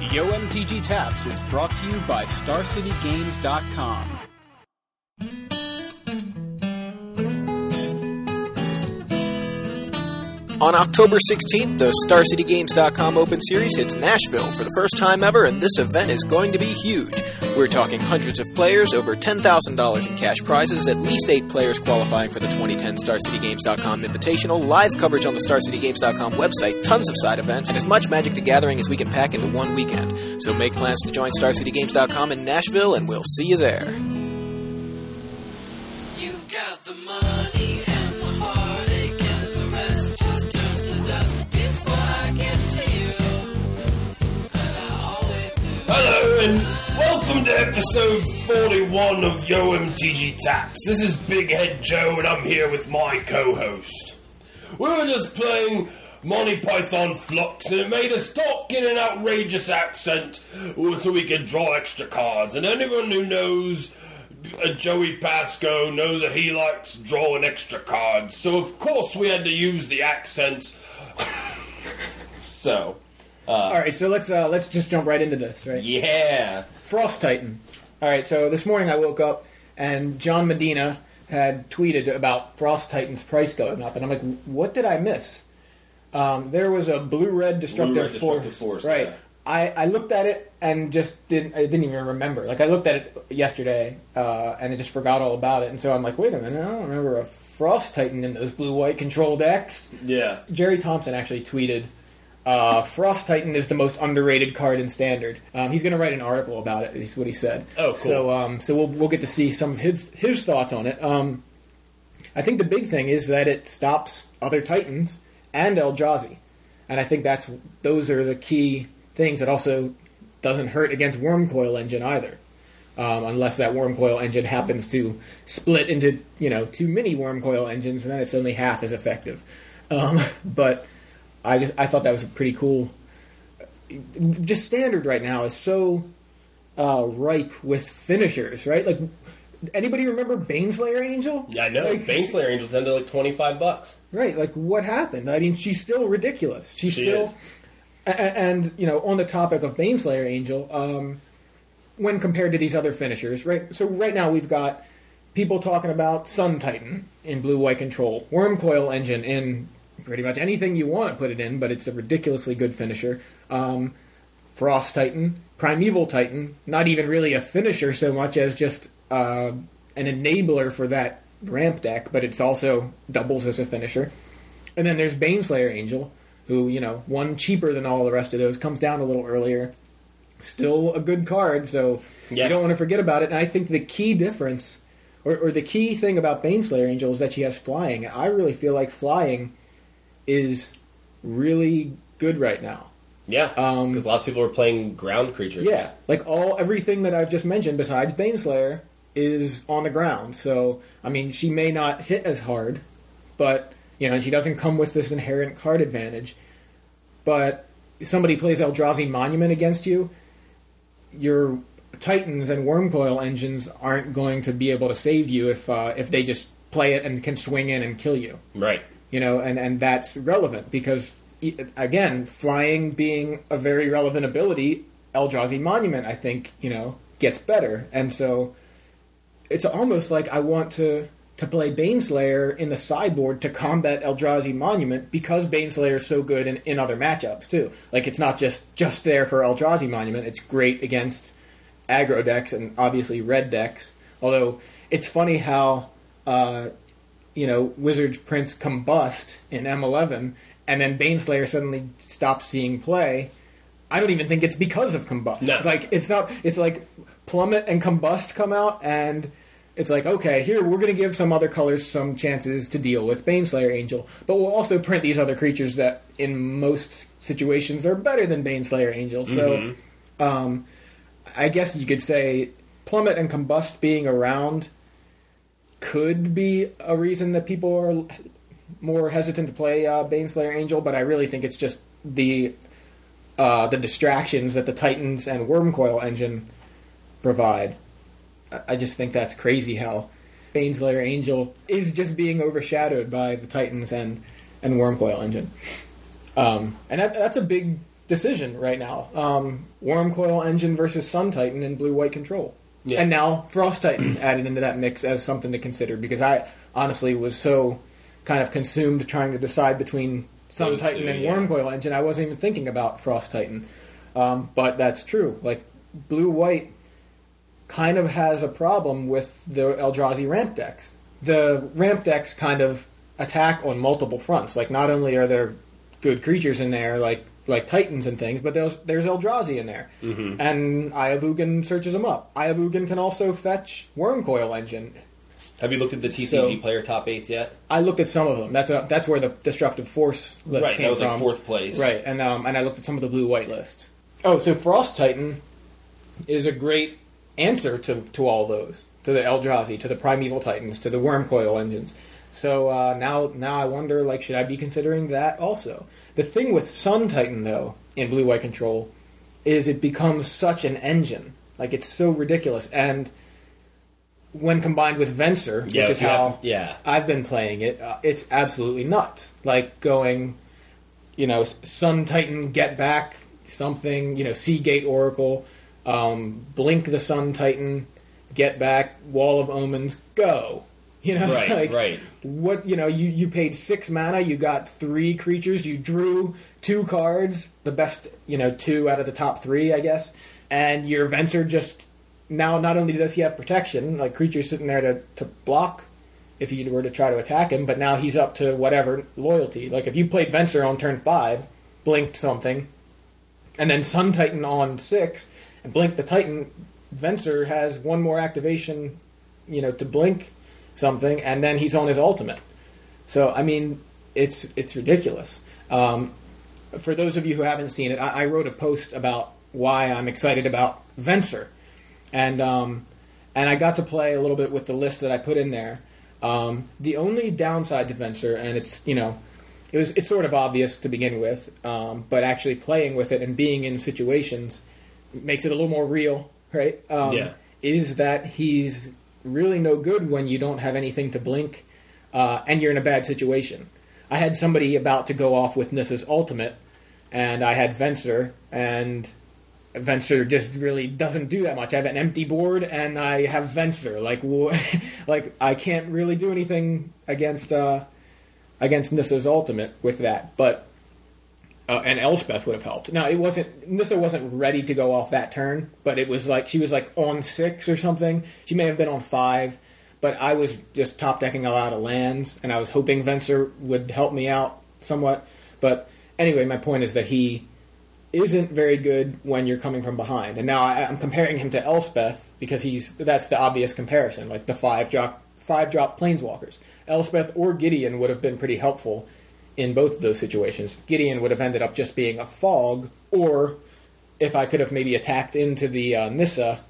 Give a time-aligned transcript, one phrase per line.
[0.00, 4.20] Yo MTG Taps is brought to you by StarCityGames.com.
[10.60, 15.60] On October 16th, the StarCityGames.com Open Series hits Nashville for the first time ever, and
[15.60, 17.14] this event is going to be huge.
[17.58, 22.30] We're talking hundreds of players, over $10,000 in cash prizes, at least eight players qualifying
[22.30, 27.68] for the 2010 StarCityGames.com Invitational, live coverage on the StarCityGames.com website, tons of side events,
[27.68, 30.40] and as much Magic the Gathering as we can pack into one weekend.
[30.40, 33.90] So make plans to join StarCityGames.com in Nashville, and we'll see you there.
[36.16, 41.92] You got the money and the heartache and the rest just turns to dust before
[41.92, 43.14] I get to you.
[44.54, 45.60] And I always do.
[45.88, 46.77] Hello and
[47.28, 50.78] welcome to episode 41 of Yo MTG Taps.
[50.86, 54.16] This is Big Head Joe and I'm here with my co-host.
[54.78, 55.90] We were just playing
[56.24, 60.36] Monty Python Fluxx and it made us talk in an outrageous accent
[60.74, 62.54] so we could draw extra cards.
[62.54, 63.94] And anyone who knows
[64.64, 68.38] uh, Joey Pasco knows that he likes drawing extra cards.
[68.38, 70.82] So of course we had to use the accents.
[72.38, 72.96] so,
[73.46, 75.82] All right, so let's uh, let's just jump right into this, right?
[75.82, 76.64] yeah.
[76.88, 77.60] Frost Titan.
[78.00, 79.44] All right, so this morning I woke up
[79.76, 84.72] and John Medina had tweeted about Frost Titan's price going up, and I'm like, what
[84.72, 85.42] did I miss?
[86.14, 89.08] Um, there was a blue-red destructive, Blue-red destructive force, force, right?
[89.08, 89.14] yeah.
[89.44, 92.46] I, I looked at it and just didn't I didn't even remember.
[92.46, 95.78] Like I looked at it yesterday uh, and I just forgot all about it, and
[95.78, 98.96] so I'm like, wait a minute, I don't remember a Frost Titan in those blue-white
[98.96, 99.94] control decks.
[100.02, 100.38] Yeah.
[100.50, 101.84] Gerry Thompson actually tweeted,
[102.48, 106.14] uh, "Frost Titan is the most underrated card in Standard." Um, he's going to write
[106.14, 106.96] an article about it.
[106.96, 107.66] Is what he said.
[107.76, 107.94] Oh, cool.
[107.94, 111.02] So, um, so we'll we'll get to see some of his his thoughts on it.
[111.04, 111.42] Um,
[112.34, 115.18] I think the big thing is that it stops other Titans
[115.52, 116.38] and Eldrazi,
[116.88, 117.50] and I think that's
[117.82, 119.42] those are the key things.
[119.42, 119.94] It also
[120.40, 122.38] doesn't hurt against Wurmcoil Engine either.
[122.96, 128.04] Um, unless that Wurmcoil engine happens to split into you know two mini Wurmcoil engines,
[128.04, 129.44] and then it's only half as effective.
[129.90, 130.86] Um, but
[131.44, 132.90] I just I thought that was pretty cool.
[134.40, 136.04] Just standard right now is so
[136.76, 138.86] uh, ripe with finishers, right?
[138.86, 139.00] Like
[139.74, 141.46] anybody remember Baneslayer Angel?
[141.48, 141.84] Yeah, I know.
[141.84, 143.96] Like, Baneslayer Angel's into like twenty five bucks.
[144.12, 145.30] Right, like what happened?
[145.30, 146.74] I mean, she's still ridiculous.
[146.76, 147.58] She's She still, is.
[148.06, 151.20] And you know, on the topic of Baneslayer Angel, um,
[151.96, 153.74] when compared to these other finishers, right?
[153.74, 154.84] So right now we've got
[155.34, 159.68] people talking about Sun Titan in blue white control, Wurmcoil Engine in
[160.08, 163.20] pretty much anything you want to put it in, but it's a ridiculously good finisher.
[163.50, 163.94] Um,
[164.54, 169.52] Frost Titan, Primeval Titan, not even really a finisher so much as just uh,
[169.96, 174.10] an enabler for that ramp deck, but it's also doubles as a finisher.
[174.76, 176.10] And then there's Baneslayer Angel,
[176.48, 179.24] who, you know, one cheaper than all the rest of those, comes down a little
[179.24, 179.74] earlier.
[180.40, 182.44] Still a good card, so Yeah.
[182.44, 183.26] you don't want to forget about it.
[183.26, 184.78] And I think the key difference,
[185.24, 188.04] or, or the key thing about Baneslayer Angel is that she has flying.
[188.04, 189.52] And I really feel like flying
[190.28, 190.74] is
[191.24, 192.90] really good right now.
[193.26, 195.64] Yeah, Um, because lots of people are playing ground creatures.
[195.64, 198.80] Yeah, like all everything that I've just mentioned besides Baneslayer
[199.14, 200.36] is on the ground.
[200.36, 202.80] So I mean, she may not hit as hard,
[203.36, 206.36] but you know, she doesn't come with this inherent card advantage.
[207.24, 207.66] But
[208.00, 210.08] if somebody plays Eldrazi Monument against you,
[211.12, 211.58] your
[212.00, 216.10] Titans and Wurmcoil engines aren't going to be able to save you if uh, if
[216.10, 218.82] they just play it and can swing in and kill you right.
[219.10, 221.14] You know, and and that's relevant because
[221.76, 227.86] again, flying being a very relevant ability, Eldrazi Monument, I think, you know, gets better,
[227.92, 228.54] and so
[229.50, 231.08] it's almost like I want to
[231.38, 236.48] to play Baneslayer in the sideboard to combat Eldrazi Monument because Baneslayer is so good
[236.48, 237.70] in, in other matchups too.
[237.92, 241.32] Like it's not just just there for Eldrazi Monument; it's great against
[241.88, 243.92] aggro decks and obviously red decks.
[244.20, 245.90] Although it's funny how
[246.26, 246.68] uh,
[247.38, 250.32] you know, Wizard's Prince combust in M11,
[250.66, 253.30] and then Baneslayer suddenly stops seeing play.
[253.92, 255.42] I don't even think it's because of combust.
[255.42, 255.60] No.
[255.64, 256.32] Like it's not.
[256.42, 256.88] It's like
[257.26, 259.30] plummet and combust come out, and
[259.76, 263.06] it's like okay, here we're going to give some other colors some chances to deal
[263.06, 267.94] with Baneslayer Angel, but we'll also print these other creatures that in most situations are
[267.94, 269.24] better than Baneslayer Angel.
[269.24, 269.76] So,
[270.18, 270.64] um,
[271.36, 272.50] I guess you could say
[272.84, 274.70] plummet and combust being around
[275.80, 278.04] could be a reason that people are
[278.80, 282.54] more hesitant to play uh, Baneslayer Angel, but I really think it's just the
[283.38, 286.48] uh, the distractions that the Titans and Wurmcoil engine
[287.22, 287.76] provide.
[288.66, 290.08] I- just think that's crazy how
[290.54, 294.22] Baneslayer Angel is just being overshadowed by the Titans and
[294.62, 295.50] and Wurmcoil engine.
[296.36, 297.78] Um, and that, that's a big
[298.08, 299.08] decision right now.
[299.14, 302.54] Um, Wurmcoil Engine versus Sun Titan and Blue White Control.
[302.88, 303.00] Yeah.
[303.00, 307.14] And now Frost Titan added into that mix as something to consider because I honestly
[307.14, 307.80] was so
[308.24, 311.34] kind of consumed trying to decide between Sun Those Titan two, and yeah.
[311.34, 311.92] Wurmcoil Engine.
[311.92, 313.66] I wasn't even thinking about Frost Titan.
[314.16, 315.38] Um, but that's true.
[315.42, 315.64] Like
[315.94, 316.72] Blue White
[317.68, 320.92] kind of has a problem with the Eldrazi ramp decks.
[321.22, 322.86] The ramp decks kind of
[323.18, 324.56] attack on multiple fronts.
[324.56, 325.54] Like not only are there
[326.00, 329.90] good creatures in there, like like Titans and things, but there's there's Eldrazi in there,
[330.02, 330.40] mm-hmm.
[330.40, 332.30] and Eye of Ugin searches them up.
[332.36, 334.94] Eye of Ugin can also fetch Wurmcoil Engine.
[335.60, 337.56] Have you looked at the TCG So- player top eights yet?
[337.68, 338.52] I looked at some of them.
[338.52, 341.80] That's that's where the Destructive Force list Right, came that was like fourth place.
[341.80, 343.90] Right, and um, and I looked at some of the blue white lists.
[344.24, 345.42] Oh, so Frost Titan
[346.26, 346.98] is a great
[347.36, 351.60] answer to, to all those, to the Eldrazi, to the Primeval Titans, to the Wurmcoil
[351.60, 351.94] engines.
[352.38, 355.86] So uh, now now I wonder, like, should I be considering that also?
[356.14, 358.90] The thing with Sun Titan though in blue white control
[359.44, 363.10] is it becomes such an engine, like it's so ridiculous, and
[364.32, 366.76] when combined with Venser, which Yeah, is how yeah.
[366.84, 369.32] I've been playing it, uh, it's absolutely nuts.
[369.42, 370.36] Like going,
[371.16, 375.44] you know, Sun Titan, get back something, you know, Sea Gate Oracle,
[375.86, 377.86] um, Blink the Sun Titan,
[378.34, 380.64] get back Wall of Omens, go.
[381.02, 382.00] You know, Right, like, right.
[382.22, 386.84] What you know, you you paid six mana, you got three creatures, you drew two
[386.84, 390.12] cards, the best, you know, two out of the top three, I guess,
[390.50, 391.86] and your Venser just
[392.28, 395.84] now not only does he have protection, like creatures sitting there to, to block
[396.38, 399.68] if you were to try to attack him, but now he's up to whatever loyalty.
[399.68, 401.46] Like if you played Venser on turn five,
[401.84, 402.68] blinked something,
[403.58, 405.28] and then Sun Titan on six,
[405.64, 406.50] and blink the Titan,
[406.94, 409.00] Venser has one more activation,
[409.48, 410.32] you know, to blink
[410.78, 412.38] something, and then he's on his ultimate.
[413.06, 413.80] So I mean,
[414.14, 415.40] it's it's ridiculous.
[415.70, 416.12] Um,
[416.78, 419.90] for those of you who haven't seen it, I, I wrote a post about why
[419.90, 421.46] I'm excited about Venser,
[422.12, 422.86] and um,
[423.34, 425.50] and I got to play a little bit with the list that I put in
[425.50, 425.80] there.
[426.22, 429.18] Um, the only downside to Venser, and it's you know,
[429.72, 433.22] it was it's sort of obvious to begin with, um, but actually playing with it
[433.22, 434.62] and being in situations
[435.12, 436.80] makes it a little more real, right?
[436.90, 437.32] Um, Yeah.
[437.60, 438.92] Is that he's
[439.24, 441.66] really no good when you don't have anything to blink,
[442.12, 443.68] uh, and you're in a bad situation.
[444.10, 446.56] I had somebody about to go off with Nissa's ultimate,
[447.12, 449.08] and I had Venser, and
[449.74, 451.74] Venser just really doesn't do that much.
[451.74, 454.02] I have an empty board, and I have Venser.
[454.02, 454.22] Like,
[455.06, 457.84] like I can't really do anything against uh,
[458.60, 460.36] against Nissa's ultimate with that.
[460.36, 460.67] But
[461.68, 462.92] uh, and Elspeth would have helped.
[462.92, 466.48] Now it wasn't Nissa wasn't ready to go off that turn, but it was like
[466.48, 468.24] she was like on six or something.
[468.46, 469.58] She may have been on five,
[470.00, 473.56] but I was just top decking a lot of lands, and I was hoping Venser
[473.58, 475.26] would help me out somewhat.
[475.60, 477.46] But anyway, my point is that he
[478.12, 480.38] isn't very good when you're coming from behind.
[480.38, 484.46] And now I, I'm comparing him to Elspeth because he's that's the obvious comparison, like
[484.46, 486.58] the five drop five drop planeswalkers.
[486.86, 489.06] Elspeth or Gideon would have been pretty helpful
[489.58, 490.76] in both of those situations.
[490.86, 493.56] Gideon would have ended up just being a fog, or
[494.20, 496.60] if I could have maybe attacked into the uh, Nissa,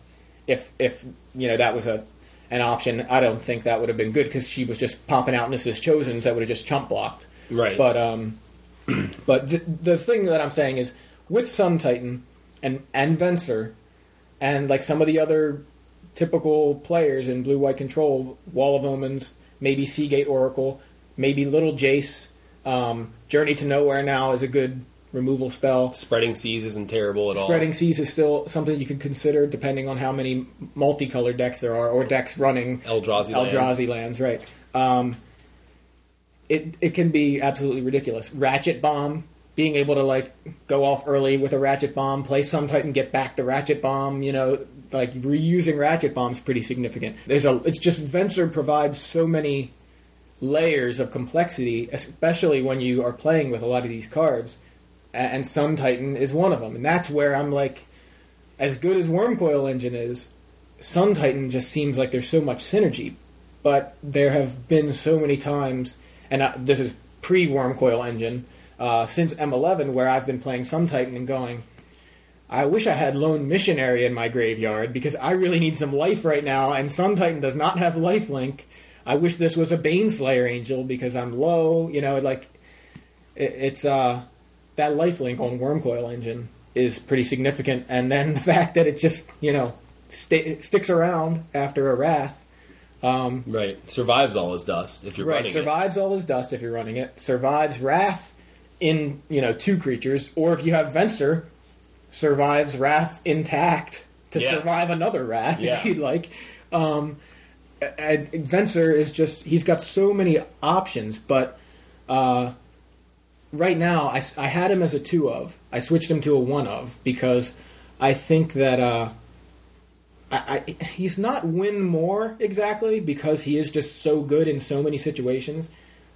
[0.46, 1.04] if if
[1.34, 2.04] you know that was a
[2.50, 5.34] an option, I don't think that would have been good because she was just popping
[5.34, 7.26] out Nissa's Chosen, so I would have just chump blocked.
[7.50, 7.76] Right.
[7.76, 8.40] But um,
[9.26, 10.94] but the the thing that I'm saying is
[11.28, 12.24] with Sun Titan
[12.62, 13.74] and and Venser
[14.40, 15.62] and like some of the other
[16.14, 20.80] typical players in blue white control, Wall of Omens, maybe Sea Gate Oracle,
[21.18, 22.28] maybe Little Jace,
[22.68, 25.92] um, Journey to Nowhere now is a good removal spell.
[25.94, 27.44] Spreading seas isn't terrible at all.
[27.44, 31.74] Spreading Seas is still something you could consider depending on how many multicolored decks there
[31.74, 33.54] are or decks running Eldrazi lands.
[33.54, 34.54] Eldrazi lands, right.
[34.74, 35.16] Um,
[36.48, 38.32] it it can be absolutely ridiculous.
[38.34, 40.34] Ratchet Bomb, being able to like
[40.66, 44.22] go off early with a Ratchet Bomb, play Sun Titan, get back the Ratchet Bomb,
[44.22, 47.16] you know, like reusing Ratchet Bombs pretty significant.
[47.26, 49.72] There's a it's just Venser provides so many
[50.40, 54.58] layers of complexity, especially when you are playing with a lot of these cards.
[55.12, 57.86] And Sun Titan is one of them, and that's where I'm like,
[58.58, 60.28] as good as Wurmcoil Engine is,
[60.80, 63.14] Sun Titan just seems like there's so much synergy.
[63.62, 65.96] But there have been so many times,
[66.30, 68.44] and uh, this is pre Wurmcoil Engine,
[68.78, 71.64] uh, since M11, where I've been playing Sun Titan and going,
[72.50, 76.24] I wish I had Lone Missionary in my graveyard because I really need some life
[76.24, 78.66] right now, and Sun Titan does not have life link.
[79.08, 81.88] I wish this was a Baneslayer Angel because I'm low.
[81.88, 82.48] You know, like
[83.34, 84.22] it, it's uh
[84.76, 88.98] that life link on Wurmcoil Engine is pretty significant, and then the fact that it
[89.00, 89.72] just you know
[90.10, 92.44] sta sticks around after a Wrath.
[93.02, 93.78] Right.
[93.88, 95.52] Survives All Is Dust if you're right, running it.
[95.54, 97.18] survives All Is Dust if you're running it.
[97.18, 98.34] Survives Wrath
[98.80, 101.44] in you know two creatures, or if you have Venser,
[102.10, 104.54] survives Wrath intact to Yeah.
[104.54, 105.78] survive another Wrath Yeah.
[105.78, 106.28] if you'd like.
[106.72, 107.16] Um,
[107.80, 111.58] and Venser is just he's got so many options, but
[112.08, 112.52] uh,
[113.52, 115.58] right now I had him as a two of.
[115.72, 117.52] I switched him to a one of because
[118.00, 119.10] I think that uh,
[120.30, 124.82] I, I, he's not win more exactly because he is just so good in so
[124.82, 125.68] many situations.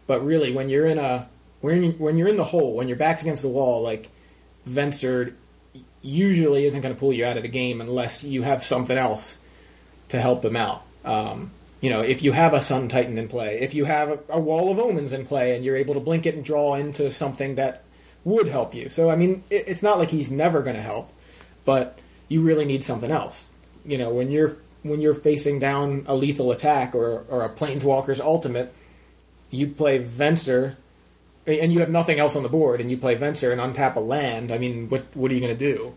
[0.07, 1.29] But really, when you're in a
[1.61, 4.11] when when you're in the hole, when your back's against the wall, like
[4.69, 5.35] Venser
[6.03, 9.39] usually isn't going to pull you out of the game unless you have something else
[10.09, 10.83] to help him out.
[11.05, 14.19] Um, you know, if you have a Sun Titan in play, if you have a,
[14.29, 17.11] a Wall of Omens in play, and you're able to blink it and draw into
[17.11, 17.83] something that
[18.25, 18.89] would help you.
[18.89, 21.13] So, I mean, it, it's not like he's never going to help,
[21.65, 23.47] but you really need something else.
[23.85, 28.21] You know, when you're when you're facing down a lethal attack or or a Planeswalker's
[28.21, 28.73] ultimate,
[29.51, 30.77] you play Venser,
[31.47, 34.01] and you have nothing else on the board, and you play Venser and untap a
[34.01, 34.53] land.
[34.53, 35.95] I mean, what what are you going to do?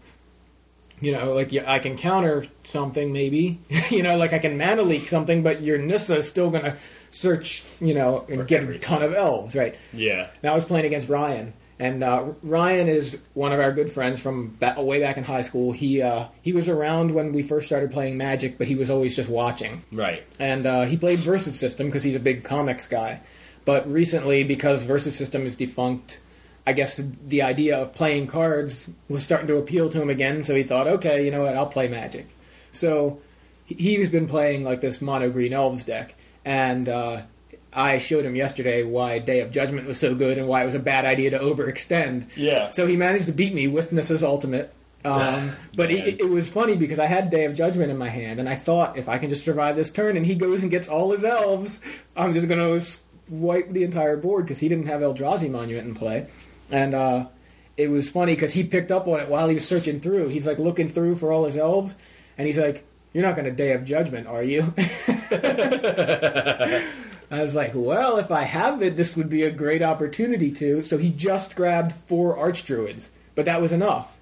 [1.02, 3.60] You know, like yeah, I can counter something maybe.
[3.90, 6.78] you know, like I can mana leak something, but your Nissa is still going to
[7.12, 7.64] search.
[7.80, 9.76] You know, and get a ton of elves, right?
[9.94, 10.30] Yeah.
[10.42, 14.22] And I was playing against Ryan, and uh, Ryan is one of our good friends
[14.22, 15.74] from ba- way back in high school.
[15.74, 19.16] He uh, he was around when we first started playing Magic, but he was always
[19.16, 19.84] just watching.
[19.92, 20.26] Right.
[20.40, 23.22] And uh, he played Versus System because he's a big comics guy.
[23.66, 26.20] But recently, because Versus System is defunct,
[26.68, 30.44] I guess the idea of playing cards was starting to appeal to him again.
[30.44, 32.28] So he thought, okay, you know what, I'll play Magic.
[32.72, 33.20] So
[33.66, 37.22] he- he's been playing like this mono green elves deck, and uh,
[37.72, 40.76] I showed him yesterday why Day of Judgment was so good and why it was
[40.76, 42.28] a bad idea to overextend.
[42.36, 42.70] Yeah.
[42.70, 44.74] So he managed to beat me with Nissa's Ultimate.
[45.04, 48.40] Um, but it, it was funny because I had Day of Judgment in my hand,
[48.40, 50.88] and I thought if I can just survive this turn, and he goes and gets
[50.88, 51.80] all his elves,
[52.16, 52.86] I'm just going to
[53.30, 56.28] wipe the entire board because he didn't have Eldrazi Monument in play.
[56.72, 57.28] And uh,
[57.78, 60.30] it was funny because he picked up on it while he was searching through.
[60.30, 61.96] He's like looking through for all his elves,
[62.38, 64.74] and he's like, "You're not going to Day of Judgment, are you?"
[67.32, 70.84] I was like, well, if I have it, this would be a great opportunity to.
[70.84, 74.18] So he just grabbed four Archdruids, but that was enough.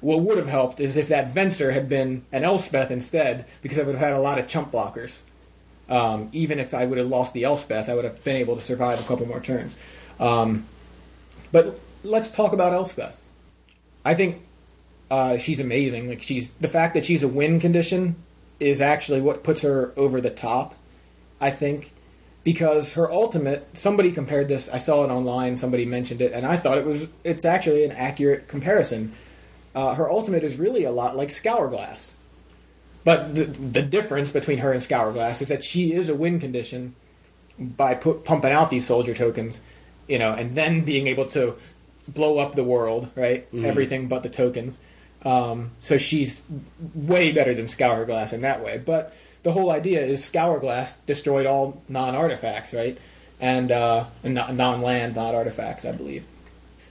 [0.00, 3.82] What would have helped is if that Venser had been an Elspeth instead, because I
[3.82, 5.22] would have had a lot of chump blockers.
[5.88, 8.60] Um, even if I would have lost the Elspeth, I would have been able to
[8.60, 9.76] survive a couple more turns.
[10.18, 10.66] Um,
[11.52, 13.28] but let's talk about Elspeth.
[14.04, 14.42] I think
[15.10, 16.08] uh, she's amazing.
[16.08, 18.16] Like she's the fact that she's a win condition
[18.58, 20.74] is actually what puts her over the top.
[21.40, 21.92] I think
[22.44, 23.68] because her ultimate.
[23.74, 24.68] Somebody compared this.
[24.68, 25.56] I saw it online.
[25.56, 27.08] Somebody mentioned it, and I thought it was.
[27.24, 29.12] It's actually an accurate comparison.
[29.74, 32.14] Uh, her ultimate is really a lot like Scourglass,
[33.04, 36.94] but the the difference between her and Scourglass is that she is a win condition
[37.58, 39.60] by pumping out these soldier tokens,
[40.08, 41.56] you know, and then being able to
[42.08, 43.46] blow up the world, right?
[43.54, 44.78] Everything but the tokens.
[45.24, 46.42] Um, so she's
[46.94, 48.78] way better than Scourglass in that way.
[48.84, 52.98] But the whole idea is Scourglass destroyed all non-artifacts, right?
[53.40, 56.24] And uh, non- non-land, not artifacts, I believe.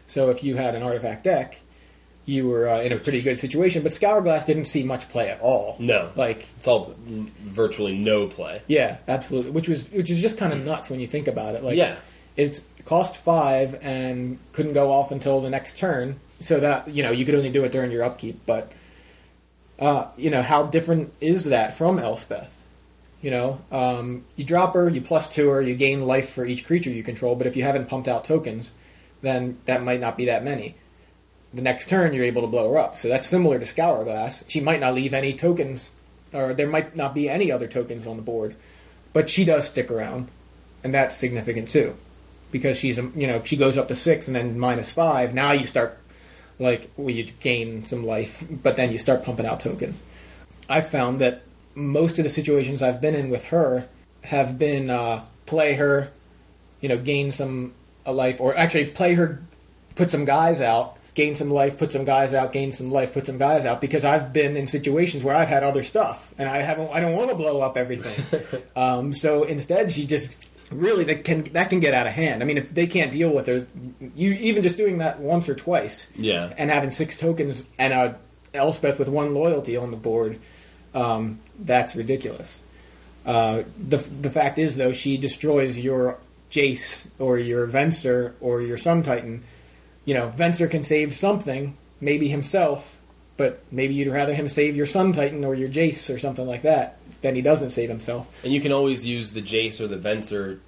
[0.07, 1.59] So if you had an artifact deck,
[2.25, 3.83] you were uh, in a pretty good situation.
[3.83, 5.75] But Scourglass didn't see much play at all.
[5.79, 6.11] No.
[6.15, 8.61] like It's all virtually no play.
[8.67, 9.51] yeah, absolutely.
[9.51, 11.63] Which was which is just kind of nuts when you think about it.
[11.63, 11.95] Like, Yeah.
[12.37, 17.11] it cost five and couldn't go off until the next turn, so that you know
[17.11, 18.41] you could only do it during your upkeep.
[18.45, 18.71] But
[19.79, 22.57] uh, you know how different is that from Elspeth?
[23.21, 26.65] You know, um, you drop her, you plus two her, you gain life for each
[26.65, 27.35] creature you control.
[27.35, 28.71] But if you haven't pumped out tokens,
[29.21, 30.75] then that might not be that many.
[31.53, 32.97] The next turn, you're able to blow her up.
[32.97, 34.45] So that's similar to Scourglass.
[34.47, 35.91] She might not leave any tokens,
[36.33, 38.55] or there might not be any other tokens on the board,
[39.13, 40.29] but she does stick around,
[40.83, 41.95] and that's significant too,
[42.51, 45.33] because she's you know she goes up to six and then minus five.
[45.33, 45.97] Now you start
[46.59, 49.99] like well, you gain some life, but then you start pumping out tokens.
[50.69, 51.41] I've found that
[51.75, 53.87] most of the situations I've been in with her
[54.23, 56.11] have been uh, play her,
[56.79, 57.73] you know, gain some
[58.05, 59.41] a life, or actually play her,
[59.95, 63.25] put some guys out, gain some life, put some guys out, gain some life, put
[63.25, 66.57] some guys out, because I've been in situations where I've had other stuff, and I
[66.57, 68.63] haven't, I don't want to blow up everything.
[68.75, 72.41] um, so instead, she just really that can that can get out of hand.
[72.41, 73.67] I mean, if they can't deal with her,
[74.15, 76.53] you even just doing that once or twice, Yeah.
[76.57, 78.15] and having six tokens and a
[78.53, 80.37] Elspeth with one loyalty on the board,
[80.93, 82.61] um, that's ridiculous.
[83.25, 86.17] Uh, the the fact is though, she destroys your
[86.51, 89.43] Jace or your Venser or your Sun Titan.
[90.03, 92.97] You know, Venser can save something, maybe himself,
[93.37, 96.63] but maybe you'd rather him save your Sun Titan or your Jace or something like
[96.63, 98.27] that than he doesn't save himself.
[98.43, 100.59] And you can always use the Jace or the Venser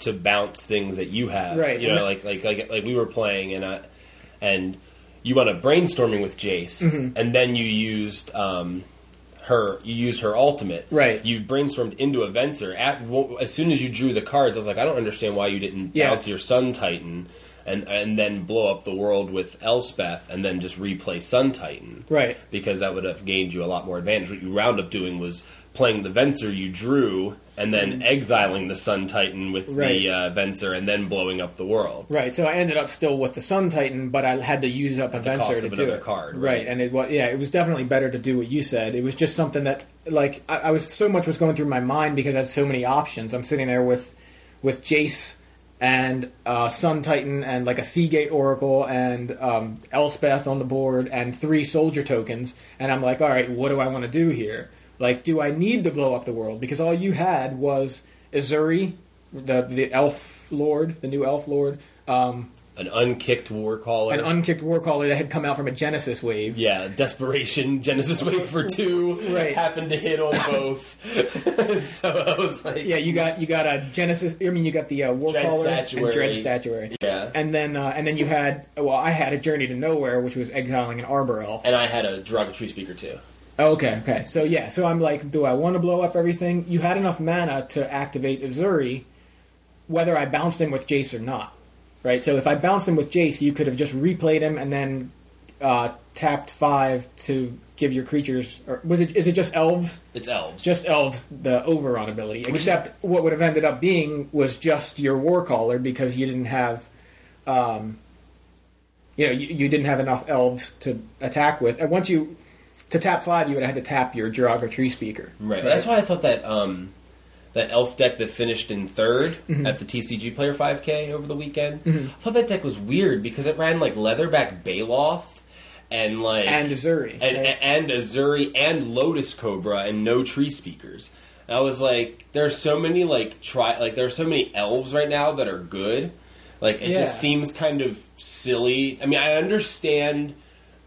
[0.00, 1.58] to bounce things that you have.
[1.58, 3.80] Right, You know, like like like like we were playing and I,
[4.40, 4.76] and
[5.22, 7.16] you went up brainstorming with Jace, Mm-hmm.
[7.16, 8.84] and then you used um,
[9.42, 9.78] her.
[9.84, 10.86] You used her ultimate.
[10.90, 11.22] Right.
[11.24, 12.74] You brainstormed into a Venser.
[12.78, 13.02] At
[13.42, 15.58] as soon as you drew the cards, I was like, I don't understand why you
[15.58, 16.10] didn't Yeah.
[16.10, 17.26] bounce your Sun Titan.
[17.70, 22.04] And, and then blow up the world with Elspeth, and then just replay Sun Titan
[22.08, 22.36] Right.
[22.50, 24.30] because that would have gained you a lot more advantage.
[24.30, 28.74] What you wound up doing was playing the Venser you drew, and then exiling the
[28.74, 29.78] Sun Titan with Mm-hmm.
[29.78, 29.88] Right.
[30.00, 32.06] the uh, Venser, and then blowing up the world.
[32.08, 34.98] Right, so I ended up still with the Sun Titan, but I had to use
[34.98, 36.02] up a the Venser to do it.
[36.02, 36.58] card, right.
[36.58, 36.66] right.
[36.66, 38.96] and it was yeah, it was definitely better to do what you said.
[38.96, 41.80] It was just something that like I, I was so much was going through my
[41.80, 43.32] mind because I had so many options.
[43.32, 44.12] I'm sitting there with
[44.62, 45.36] with Jace
[45.80, 50.64] and uh, Sun Titan and like a Sea Gate Oracle and um, Elspeth on the
[50.64, 54.10] board and three soldier tokens, and I'm like, all right, what do I want to
[54.10, 54.70] do here?
[54.98, 56.60] Like, do I need to blow up the world?
[56.60, 58.94] Because all you had was Ezuri,
[59.32, 64.14] the the elf lord, the new elf lord, um, An unkicked war caller.
[64.14, 66.56] an unkicked war caller that had come out from a Genesis wave.
[66.58, 69.54] yeah, desperation Genesis Wave for two Right.
[69.54, 70.96] happened to hit on both.
[71.82, 74.36] so I was like, Yeah, you got you got a Genesis.
[74.40, 76.04] I mean, you got the uh, war Dread caller Statuary.
[76.06, 76.96] and dread statuary.
[77.02, 77.30] yeah.
[77.34, 80.36] And then uh, and then you had well, I had a journey to nowhere, which
[80.36, 81.62] was exiling an arbor elf.
[81.64, 83.18] And I had a Joraga Tree Speaker too.
[83.58, 84.24] Oh, Okay, okay.
[84.24, 86.64] So yeah, so I'm like, do I want to blow up everything?
[86.66, 89.04] You had enough mana to activate Ezuri,
[89.86, 91.54] whether I bounced him with Jace or not,
[92.02, 92.22] right?
[92.22, 95.12] So if I bounced him with Jace, you could have just replayed him and then
[95.60, 98.62] uh, tapped five to give your creatures.
[98.66, 99.16] Or was it?
[99.16, 100.00] Is it just elves?
[100.14, 100.62] It's elves.
[100.62, 102.44] Just elves, the overrun ability.
[102.46, 106.46] Except what would have ended up being was just your war caller because you didn't
[106.46, 106.88] have.
[107.46, 107.98] Um,
[109.16, 111.80] you know, you, you didn't have enough elves to attack with.
[111.80, 112.36] And once you
[112.90, 115.32] to tap five, you would have had to tap your Joraga Tree Speaker.
[115.38, 115.62] Right.
[115.62, 116.92] That's why I thought that um,
[117.52, 119.66] that elf deck that finished in 3rd Mm-hmm.
[119.66, 121.80] at the TCG Player 5K over the weekend.
[121.86, 125.40] I thought that deck was weird because it ran like Leatherback Baloth
[125.90, 127.14] and like And Ezuri.
[127.20, 127.58] and, right?
[127.60, 131.12] and Ezuri and Lotus Cobra and no tree speakers.
[131.48, 134.94] And I was like, there's so many like try like there are so many elves
[134.94, 136.12] right now that are good.
[136.60, 137.00] Like it Yeah.
[137.00, 139.00] just seems kind of silly.
[139.02, 140.34] I mean, I understand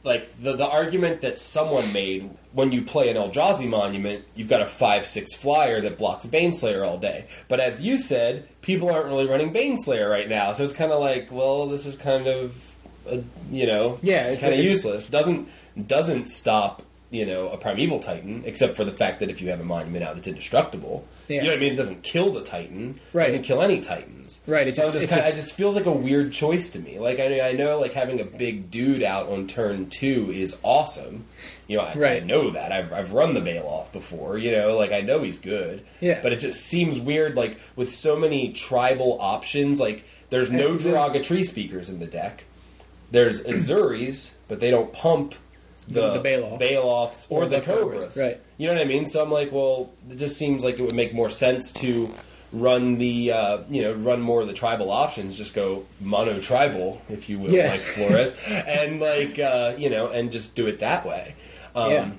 [0.03, 4.61] like the the argument that someone made when you play an Eldrazi monument, you've got
[4.61, 7.25] a five six flyer that blocks Baneslayer all day.
[7.47, 10.99] But as you said, people aren't really running Baneslayer right now, so it's kind of
[10.99, 12.75] like, well, this is kind of,
[13.11, 13.17] uh,
[13.51, 15.05] you know, Yeah, it's- kind of it's- useless.
[15.07, 15.47] Doesn't
[15.87, 19.59] doesn't stop you know a primeval Titan, except for the fact that if you have
[19.59, 21.05] a monument out, it's indestructible.
[21.27, 21.37] Yeah.
[21.37, 21.73] You know what I mean?
[21.73, 22.99] It doesn't kill the Titan.
[23.13, 23.23] Right.
[23.29, 24.41] It doesn't kill any Titans.
[24.47, 26.71] Right, it so just- it just, kinda, just- it just feels like a weird choice
[26.71, 26.99] to me.
[26.99, 31.25] Like I, I know, like having a big dude out on turn two is awesome.
[31.67, 32.71] You know, I, I know that.
[32.71, 34.37] I've, I've run the Baloth before.
[34.37, 35.85] You know, like I know he's good.
[36.01, 36.19] Yeah.
[36.21, 39.79] But it just seems weird, like with so many tribal options.
[39.79, 42.43] Like there's no Draga tree speakers in the deck.
[43.11, 45.35] There's Ezuris, but they don't pump
[45.87, 46.59] the, The- the Baloth.
[46.59, 48.17] Baloths or, Or the, the Cobras, Cobras.
[48.17, 48.41] right.
[48.57, 49.05] You know what I mean?
[49.07, 52.09] So I'm like, well, it just seems like it would make more sense to
[52.51, 55.35] run the, uh, you know, run more of the tribal options.
[55.35, 57.69] Just go mono tribal, if you will, Yeah.
[57.71, 61.35] like Flores, and like, uh, you know, and just do it that way.
[61.75, 62.11] Um, yeah,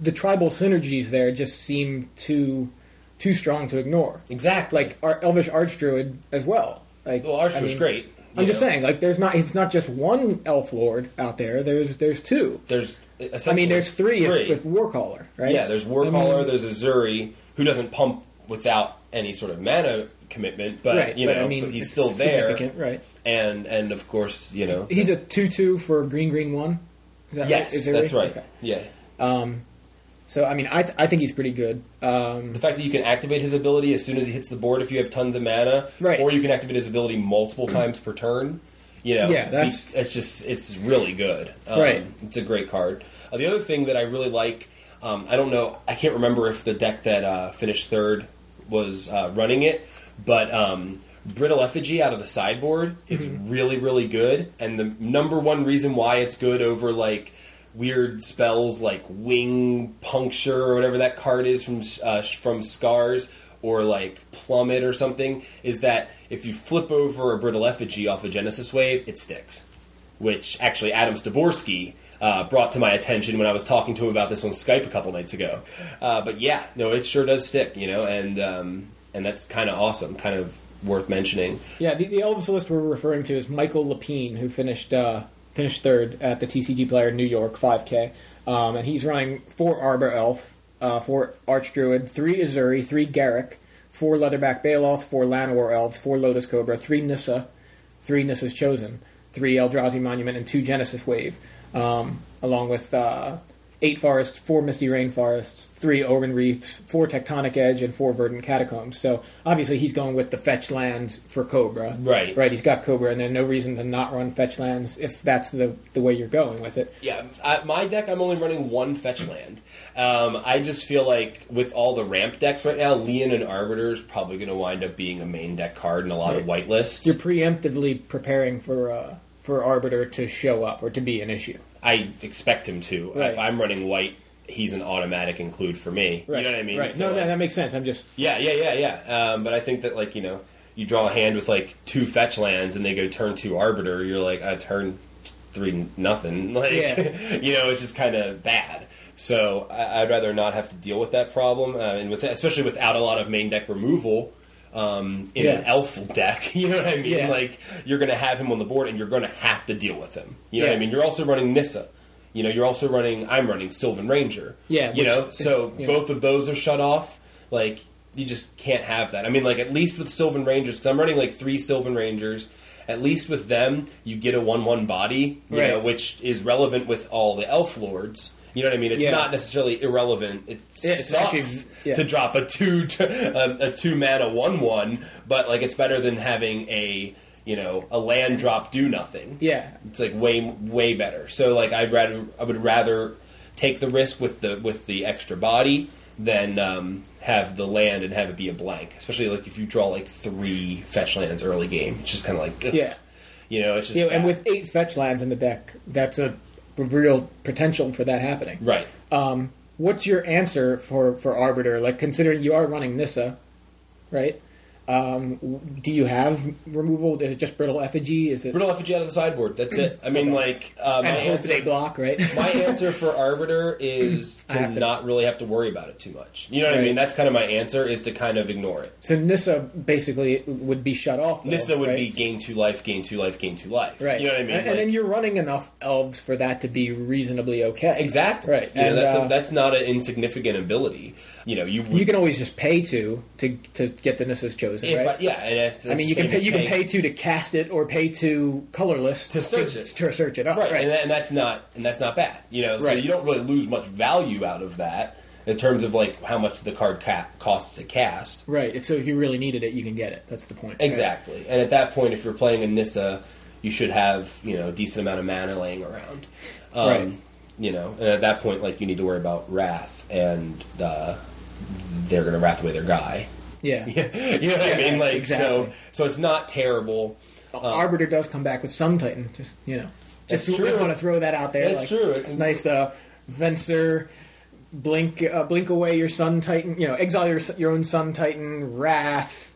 [0.00, 2.70] the tribal synergies there just seem too
[3.18, 4.20] too strong to ignore.
[4.30, 4.82] Exactly.
[4.84, 6.82] Like our Elvish Archdruid as well.
[7.04, 9.34] Like well, Archer I mean, great i'm you just saying, like, there's not.
[9.34, 11.62] It's not just one elf lord out there.
[11.62, 12.62] There's there's two.
[12.68, 12.98] There's,
[13.46, 15.52] I mean, there's three, if- with Warcaller, right?
[15.54, 20.06] Yeah, there's I Warcaller, mean- there's Ezuri, who doesn't pump without any sort of mana
[20.30, 23.00] commitment, but right, you but know, I mean, but he's still there, significant, right?
[23.26, 26.78] and and of course, you know, He's a two-two for green green one.
[27.30, 27.50] Is that right?
[27.50, 28.42] yes, Is there that's right, okay.
[28.62, 28.82] yeah.
[30.28, 31.82] So I mean, I th- I think he's pretty good.
[32.00, 34.56] Um, The fact that you can activate his ability as soon as he hits the
[34.56, 36.18] board if you have tons of mana, Right.
[36.20, 38.60] or you can activate his ability multiple times per turn.
[39.02, 41.50] You know, Yeah, that's- it's just it's really good.
[41.68, 42.04] Um, Right.
[42.24, 43.04] it's a great card.
[43.32, 44.68] Uh, the other thing that I really like,
[45.02, 48.26] um, I don't know, I can't remember if the deck that uh, finished third
[48.68, 49.86] was uh, running it,
[50.24, 53.50] but um, Brittle Effigy out of the sideboard is Mm-hmm.
[53.50, 57.32] really really good, and the number one reason why it's good over like
[57.74, 63.82] weird spells like wing puncture or whatever that card is from uh, from scars or
[63.82, 68.28] like plummet or something is that if you flip over a brittle effigy off a
[68.28, 69.66] genesis wave it sticks
[70.18, 74.10] which actually adam Staborsky uh, brought to my attention when i was talking to him
[74.10, 75.60] about this on skype a couple nights ago.
[76.00, 79.68] Uh, but yeah no it sure does stick you know and um, and that's kind
[79.68, 81.60] of awesome kind of worth mentioning.
[81.78, 85.82] Yeah, the, the Elvis list we're referring to is Michael Lapine, who finished uh, finished
[85.82, 88.12] third at the TCG Player New York 5K,
[88.46, 93.54] um, and he's running four Arbor Elf, uh, four Archdruid, three Ezuri, three Garruk,
[93.90, 97.48] four Leatherback Baloth, four Llanowar Elves, four Lotus Cobra, three Nissa,
[98.02, 99.00] three Nissa's Chosen,
[99.32, 101.36] three Eldrazi Monument, and two Genesis Wave,
[101.74, 103.38] um, along with uh,
[103.82, 108.96] eight Forests, four Misty Rain Forests, three Oran-Riefs, four Tectonic Edge, and four Verdant Catacombs.
[108.96, 111.96] So obviously he's going with the fetch lands for Cobra.
[111.98, 112.36] Right.
[112.36, 115.50] Right, he's got Cobra, and there's no reason to not run fetch lands if that's
[115.50, 116.94] the, the way you're going with it.
[117.02, 119.60] Yeah, I, my deck, I'm only running one fetch land.
[119.96, 124.00] Um, I just feel like with all the ramp decks right now, Leonin Arbiter is
[124.00, 126.68] probably going to wind up being a main deck card in a lot of white
[126.68, 127.04] lists.
[127.04, 131.58] You're preemptively preparing for uh, for Arbiter to show up or to be an issue.
[131.82, 133.12] I expect him to.
[133.12, 133.30] Right.
[133.32, 134.16] If I'm running white,
[134.48, 136.24] he's an automatic include for me.
[136.26, 136.78] You know what I mean?
[136.78, 136.92] Right.
[136.92, 137.74] So, no, that, like- that makes sense.
[137.74, 138.74] I'm just Yeah, yeah, yeah,
[139.04, 139.32] yeah.
[139.32, 140.40] Um, but I think that like you know,
[140.74, 144.02] you draw a hand with like two fetch lands and they go turn two arbiter.
[144.04, 144.98] You're like, I turn
[145.52, 146.54] three nothing.
[146.54, 147.00] Like Yeah.
[147.36, 148.86] you know, it's just kind of bad.
[149.16, 152.62] So I, I'd rather not have to deal with that problem, uh, and with especially
[152.62, 154.32] without a lot of main deck removal.
[154.74, 157.04] Um, in an elf deck, you know what I mean?
[157.18, 157.28] Yeah.
[157.28, 159.74] Like you're going to have him on the board, and you're going to have to
[159.74, 160.36] deal with him.
[160.50, 160.90] You know what I mean?
[160.90, 161.88] You're also running Nissa.
[162.32, 163.28] You know, you're also running.
[163.28, 164.56] I'm running Sylvan Ranger.
[164.68, 165.30] Yeah, you which- know.
[165.30, 165.86] So yeah.
[165.86, 167.20] both of those are shut off.
[167.50, 167.80] Like
[168.14, 169.26] you just can't have that.
[169.26, 172.50] I mean, like at least with Sylvan Rangers, because I'm running like three Sylvan Rangers.
[172.88, 175.68] At least with them, you get a one-one body, you Right.
[175.68, 178.34] know, which is relevant with all the Elf Lords.
[178.54, 178.92] You know what I mean?
[178.92, 179.12] It's Yeah.
[179.12, 180.44] not necessarily irrelevant.
[180.46, 181.94] It Yeah, it's sucks actually- yeah.
[181.94, 186.16] to drop a two a, a two mana one one, but like it's better than
[186.16, 189.36] having a you know a land drop do nothing.
[189.40, 189.70] yeah.
[189.88, 191.28] It's like way way better.
[191.28, 193.14] So like I'd rather I would rather
[193.56, 195.88] take the risk with the with the extra body
[196.18, 198.94] than um, have the land and have it be a blank.
[198.98, 202.44] Especially like if you draw like three fetch lands early game, it's just kind of
[202.44, 202.74] like ugh.
[202.74, 202.94] Yeah.
[203.48, 206.34] you know, it's just Yeah, and with eight fetch lands in the deck, that's a
[206.76, 208.58] real potential for that happening.
[208.62, 208.86] right.
[209.10, 211.80] Um, what's your answer for, for Arbiter?
[211.80, 213.36] Like, considering you are running Nissa,
[214.10, 214.40] right?
[214.88, 215.36] Um,
[215.80, 217.20] do you have removal?
[217.22, 218.30] Is it just Brittle Effigy?
[218.30, 219.56] Is it Brittle effigy out of the sideboard.
[219.56, 220.00] That's it.
[220.04, 222.18] I mean, like uh, my and hope answer, block, right?
[222.36, 225.88] my answer for Arbiter is I to have to- not really have to worry about
[225.88, 226.48] it too much.
[226.50, 226.84] You know what I Right.
[226.86, 226.94] mean?
[226.96, 228.92] That's kind of my answer is to kind of ignore it.
[229.00, 231.44] so Nissa basically would be shut off.
[231.44, 231.96] Though, Nissa would right?
[231.96, 234.00] be gain two life, gain two life, gain two life.
[234.00, 234.20] right.
[234.20, 234.50] You know what I mean?
[234.50, 237.96] And, and Like- then you're running enough elves for that to be reasonably okay.
[238.00, 238.52] Exactly.
[238.52, 238.70] Right.
[238.74, 241.14] You know, And, that's uh, a, that's not an insignificant ability.
[241.44, 244.54] You know, you would, You can always just pay to to to get the Nissa's
[244.54, 245.16] chosen, if right?
[245.16, 247.54] I, yeah, and it's I mean, you can pay, you can pay to to cast
[247.54, 249.86] it or pay to colorless To search it.
[249.86, 250.56] to search it up.
[250.56, 252.38] right, Right, And, that, and that's not and that's not bad.
[252.50, 253.02] You know, so Right.
[253.02, 256.60] you don't really lose much value out of that in terms of like how much
[256.60, 258.44] the card ca- costs to cast.
[258.46, 258.72] right.
[258.74, 260.24] If so, if you really needed it, you can get it.
[260.28, 260.74] That's the point.
[260.80, 260.88] right?
[260.88, 261.44] Exactly.
[261.48, 263.22] And at that point, if you're playing a Nissa,
[263.62, 266.26] you should have you know a decent amount of mana laying around.
[266.72, 267.12] Um, Right.
[267.58, 271.16] You know, and at that point, like you need to worry about Wrath, and uh,
[272.08, 273.26] they're going to Wrath away their guy.
[273.62, 273.86] Yeah.
[273.86, 274.98] you know what I mean?
[274.98, 275.66] Like exactly.
[275.66, 277.16] so, so it's not terrible.
[277.54, 279.30] Arbiter does come back with Sun Titan.
[279.34, 279.88] Just you know,
[280.26, 281.68] just, That's just want to throw that out there.
[281.68, 282.10] That's like, true.
[282.12, 282.94] It's Nice uh,
[283.30, 284.08] Venser.
[284.74, 286.80] Blink, uh, blink away your Sun Titan.
[286.80, 288.78] You know, exile your your own Sun Titan.
[288.78, 289.51] Wrath.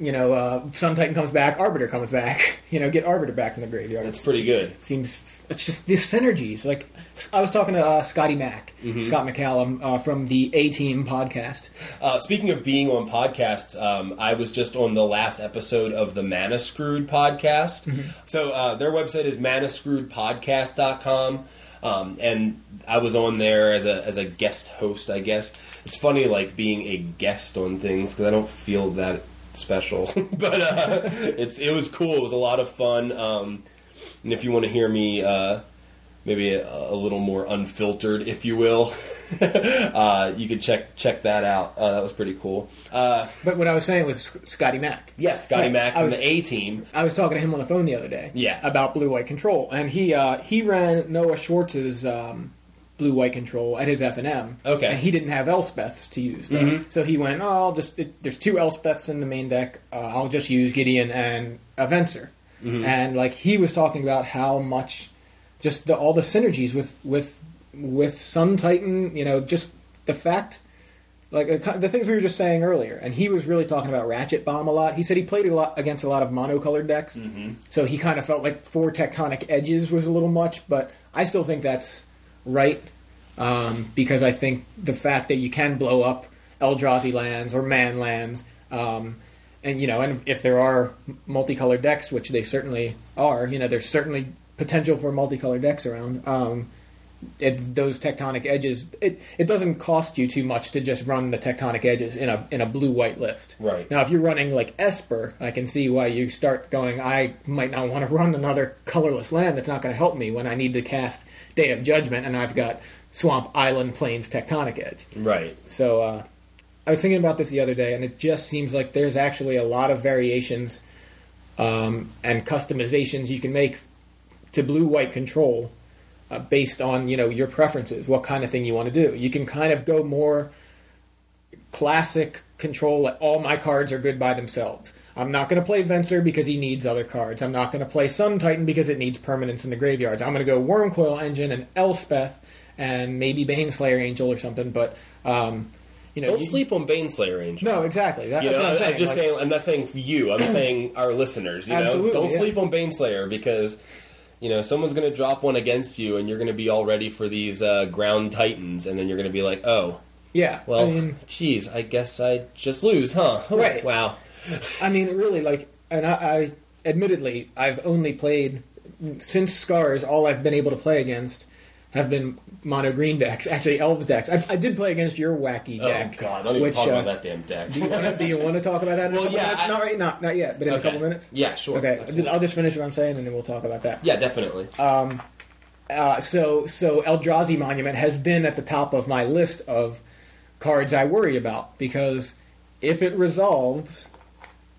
[0.00, 1.60] You know, uh, Sun Titan comes back.
[1.60, 2.58] Arbiter comes back.
[2.74, 4.04] You know, get Arbiter back in the graveyard.
[4.06, 4.82] It's pretty good.
[4.82, 6.64] seems it's just the synergies.
[6.64, 6.88] Like
[7.32, 9.02] I was talking to uh, Scotty Mack, Mm-hmm.
[9.02, 11.68] Scott McCallum uh, from the A Team podcast.
[12.02, 16.14] Uh, speaking of being on podcasts, um, I was just on the last episode of
[16.14, 17.86] the Mana Screwed podcast.
[17.86, 18.10] Mm-hmm.
[18.26, 21.44] So uh, their website is manascrewedpodcast.com.
[21.84, 25.52] Um, and I was on there as a as a guest host, I guess.
[25.84, 29.22] It's funny, like being a guest on things because I don't feel that
[29.56, 32.14] special, but uh, it's it was cool.
[32.14, 33.12] It was a lot of fun.
[33.12, 33.62] Um,
[34.22, 35.60] and if you want to hear me, uh,
[36.24, 38.92] maybe a, a little more unfiltered, if you will,
[39.40, 41.74] uh, you could check check that out.
[41.76, 42.68] Uh, that was pretty cool.
[42.92, 45.12] Uh, But what I was saying was Scotty Mack.
[45.16, 45.72] yes, Scotty Right.
[45.72, 46.86] Mack from was- the A team.
[46.94, 48.30] I was talking to him on the phone the other day.
[48.34, 48.60] Yeah.
[48.66, 52.52] About blue white control, and he uh, he ran Noah Schwartz's um,
[52.96, 54.58] blue white control at his F and M.
[54.64, 54.86] Okay.
[54.86, 56.58] And he didn't have Elspeths to use, though.
[56.60, 56.92] Mhm.
[56.92, 59.80] so he went, "Oh, I'll just it, there's two Elspeths in the main deck.
[59.92, 62.28] Uh, I'll just use Gideon and a Venser."
[62.62, 62.84] Mm-hmm.
[62.84, 65.10] And like he was talking about how much
[65.60, 67.40] just the, all the synergies with with
[67.74, 69.70] with Sun Titan, you know, just
[70.06, 70.60] the fact
[71.32, 71.48] like
[71.80, 74.68] the things we were just saying earlier, and he was really talking about Ratchet Bomb
[74.68, 74.94] a lot.
[74.94, 77.18] He said he played a lot against a lot of monocolored decks,
[77.70, 81.24] so he kind of felt like four Tectonic Edges was a little much, but I
[81.24, 82.04] still think that's
[82.44, 82.82] right
[83.38, 86.26] um, because I think the fact that you can blow up
[86.60, 89.16] Eldrazi lands or man lands, um,
[89.62, 90.92] and you know, and if there are
[91.26, 96.26] multicolored decks, which they certainly are, you know, there's certainly potential for multicolored decks around.
[96.26, 96.68] Um,
[97.38, 98.86] it, those tectonic edges.
[99.00, 102.46] It it doesn't cost you too much to just run the tectonic edges in a
[102.50, 103.56] in a blue white list.
[103.58, 103.90] Right.
[103.90, 107.00] now, if you're running like Esper, I can see why you start going.
[107.00, 110.30] I might not want to run another colorless land that's not going to help me
[110.30, 112.80] when I need to cast Day of Judgment, and I've got
[113.12, 115.06] Swamp Island Plains Tectonic Edge.
[115.16, 115.56] Right.
[115.66, 116.22] So uh,
[116.86, 119.56] I was thinking about this the other day, and it just seems like there's actually
[119.56, 120.80] a lot of variations
[121.58, 123.78] um, and customizations you can make
[124.52, 125.70] to blue-white control
[126.34, 129.14] uh, based on you know your preferences, what kind of thing you want to do.
[129.16, 130.50] You can kind of go more
[131.72, 133.02] classic control.
[133.02, 134.92] Like all my cards are good by themselves.
[135.16, 137.40] I'm not going to play Venser because he needs other cards.
[137.40, 140.20] I'm not going to play Sun Titan because it needs permanence in the graveyards.
[140.20, 142.40] I'm going to go Wurmcoil Engine and Elspeth
[142.76, 144.72] and maybe Baneslayer Angel or something.
[144.72, 145.70] But um,
[146.14, 147.64] you know, Don't you- sleep on Baneslayer Angel.
[147.72, 148.28] No, exactly.
[148.30, 149.38] That, You that's know, what I'm I'm, just Like, saying.
[149.40, 150.32] I'm not saying for you.
[150.32, 151.68] I'm saying our listeners.
[151.68, 152.38] You know, Absolutely, don't yeah.
[152.38, 153.80] sleep on Baneslayer because
[154.44, 156.84] you know someone's going to drop one against you, and you're going to be all
[156.84, 160.00] ready for these uh, ground titans, and then you're going to be like, oh,
[160.34, 160.60] Yeah.
[160.66, 163.40] well, I mean, geez, I guess I just lose, huh?
[163.50, 163.82] Oh, Right.
[163.82, 164.16] Wow.
[164.82, 166.52] I mean, really, like, and I, I
[166.84, 168.62] admittedly, I've only played
[169.16, 170.04] since Scars.
[170.04, 171.46] All I've been able to play against
[171.94, 173.46] have been mono green decks.
[173.46, 174.28] Actually, elves decks.
[174.28, 176.16] I, I did play against your wacky deck.
[176.18, 176.42] Oh God!
[176.44, 177.72] Don't even which, talk uh, about that damn deck.
[177.72, 178.16] Do you want to?
[178.16, 179.06] Do you want to talk about that?
[179.10, 179.62] In Well, a couple yeah, minutes?
[179.62, 179.98] I- not right.
[179.98, 180.58] Not not yet.
[180.58, 180.82] But in a Okay.
[180.82, 181.28] couple minutes.
[181.32, 181.78] Yeah, sure.
[181.78, 181.98] Okay.
[182.00, 182.30] Absolutely.
[182.30, 184.04] I'll just finish what I'm saying, and then we'll talk about that.
[184.04, 184.68] Yeah, definitely.
[184.78, 185.22] Um,
[185.88, 190.00] Uh, so so Eldrazi Monument has been at the top of my list of
[190.58, 192.34] cards I worry about because
[192.80, 194.08] if it resolves,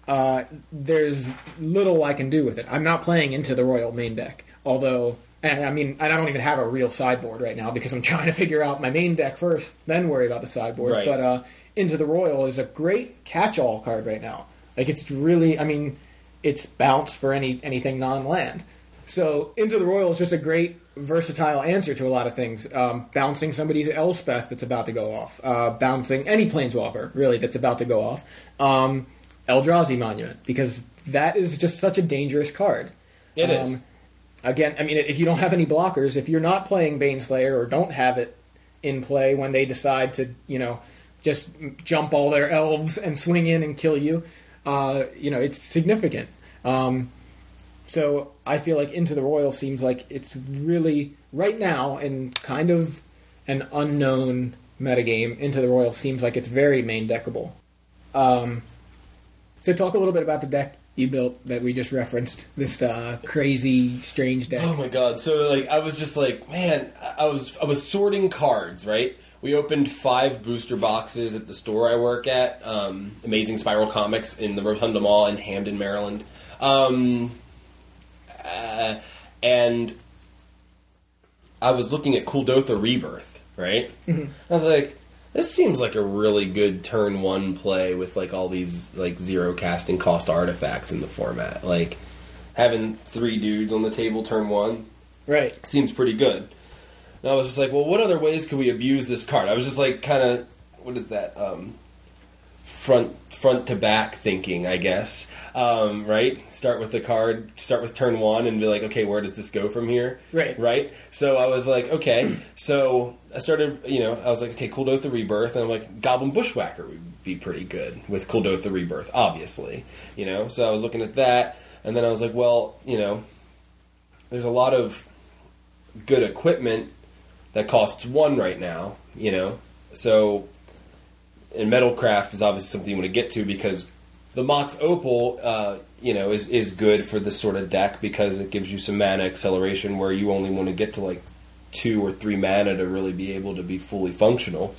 [0.08, 2.66] uh, there's little I can do with it.
[2.70, 5.18] I'm not playing into the Roil main deck, although.
[5.46, 8.26] And I mean, I don't even have a real sideboard right now because I'm trying
[8.26, 10.94] to figure out my main deck first, then worry about the sideboard.
[10.94, 11.06] Right.
[11.06, 11.44] But uh,
[11.76, 14.48] Into the Roil is a great catch-all card right now.
[14.76, 15.98] Like it's really, I mean,
[16.42, 18.64] it's bounce for any anything non-land.
[19.06, 22.72] So Into the Roil is just a great versatile answer to a lot of things.
[22.74, 25.40] Um, bouncing somebody's Elspeth that's about to go off.
[25.44, 28.26] Uh, bouncing any Planeswalker, really, that's about to go off.
[28.60, 29.06] Um,
[29.48, 32.92] Eldrazi Monument, because that is just such a dangerous card.
[33.36, 33.78] It is.
[34.46, 37.66] Again, I mean, if you don't have any blockers, if you're not playing Baneslayer or
[37.66, 38.38] don't have it
[38.84, 40.80] in play when they decide to, you know,
[41.24, 41.50] just
[41.84, 44.24] jump all their elves and swing in and kill you,
[44.66, 46.30] uh, you know, it's significant.
[46.64, 47.10] Um,
[47.88, 52.70] so I feel like Into the Roil seems like it's really right now in kind
[52.70, 53.02] of
[53.48, 55.38] an unknown metagame.
[55.40, 57.52] Into the Roil seems like it's very main deckable.
[58.14, 58.62] Um,
[59.60, 62.46] so talk a little bit about the deck you built that we just referenced.
[62.56, 64.62] This uh, crazy, strange deck.
[64.64, 65.20] Oh my god!
[65.20, 68.88] So like, I was just like, man, I was I was sorting cards.
[68.88, 73.88] Right, we opened five booster boxes at the store I work at, um, Amazing Spiral
[73.88, 76.24] Comics in the Rotunda Mall in Hampden, Maryland,
[76.62, 77.32] um,
[78.44, 78.96] uh,
[79.44, 79.94] and
[81.62, 83.42] I was looking at Cool Kuldotha Rebirth.
[83.58, 84.98] Right, I was like.
[85.36, 89.54] This seems like a really good turn one play with like all these like zero
[89.54, 91.66] casting cost artifacts in the format.
[91.66, 91.98] Like
[92.54, 94.86] having three dudes on the table turn one
[95.28, 95.54] Right.
[95.66, 96.48] seems pretty good.
[97.22, 99.50] And I was just like, well, what other ways could we abuse this card?
[99.50, 100.48] I was just like, kind of,
[100.84, 101.36] what is that?
[101.38, 101.74] Um,
[102.66, 105.32] front front to back thinking, I guess.
[105.54, 106.42] Um, right?
[106.54, 109.50] Start with the card, start with turn one, and be like, okay, where does this
[109.50, 110.20] go from here?
[110.34, 110.58] Right.
[110.60, 110.94] Right.
[111.12, 112.38] So I was like, okay.
[112.56, 116.32] So I started, you know, I was like, okay, Kuldotha Rebirth, and I'm like, Goblin
[116.32, 119.86] Bushwhacker would be pretty good with Kuldotha Rebirth, obviously.
[120.16, 122.98] You know, so I was looking at that, and then I was like, well, you
[122.98, 123.24] know,
[124.30, 125.08] there's a lot of
[126.06, 126.92] good equipment
[127.54, 129.60] that costs one right now, you know.
[129.94, 130.50] So,
[131.58, 133.90] and Metalcraft is obviously something you want to get to because
[134.36, 138.40] the Mox Opal, uh, you know, is is good for this sort of deck because
[138.40, 141.22] it gives you some mana acceleration where you only want to get to like
[141.72, 144.76] two or three mana to really be able to be fully functional.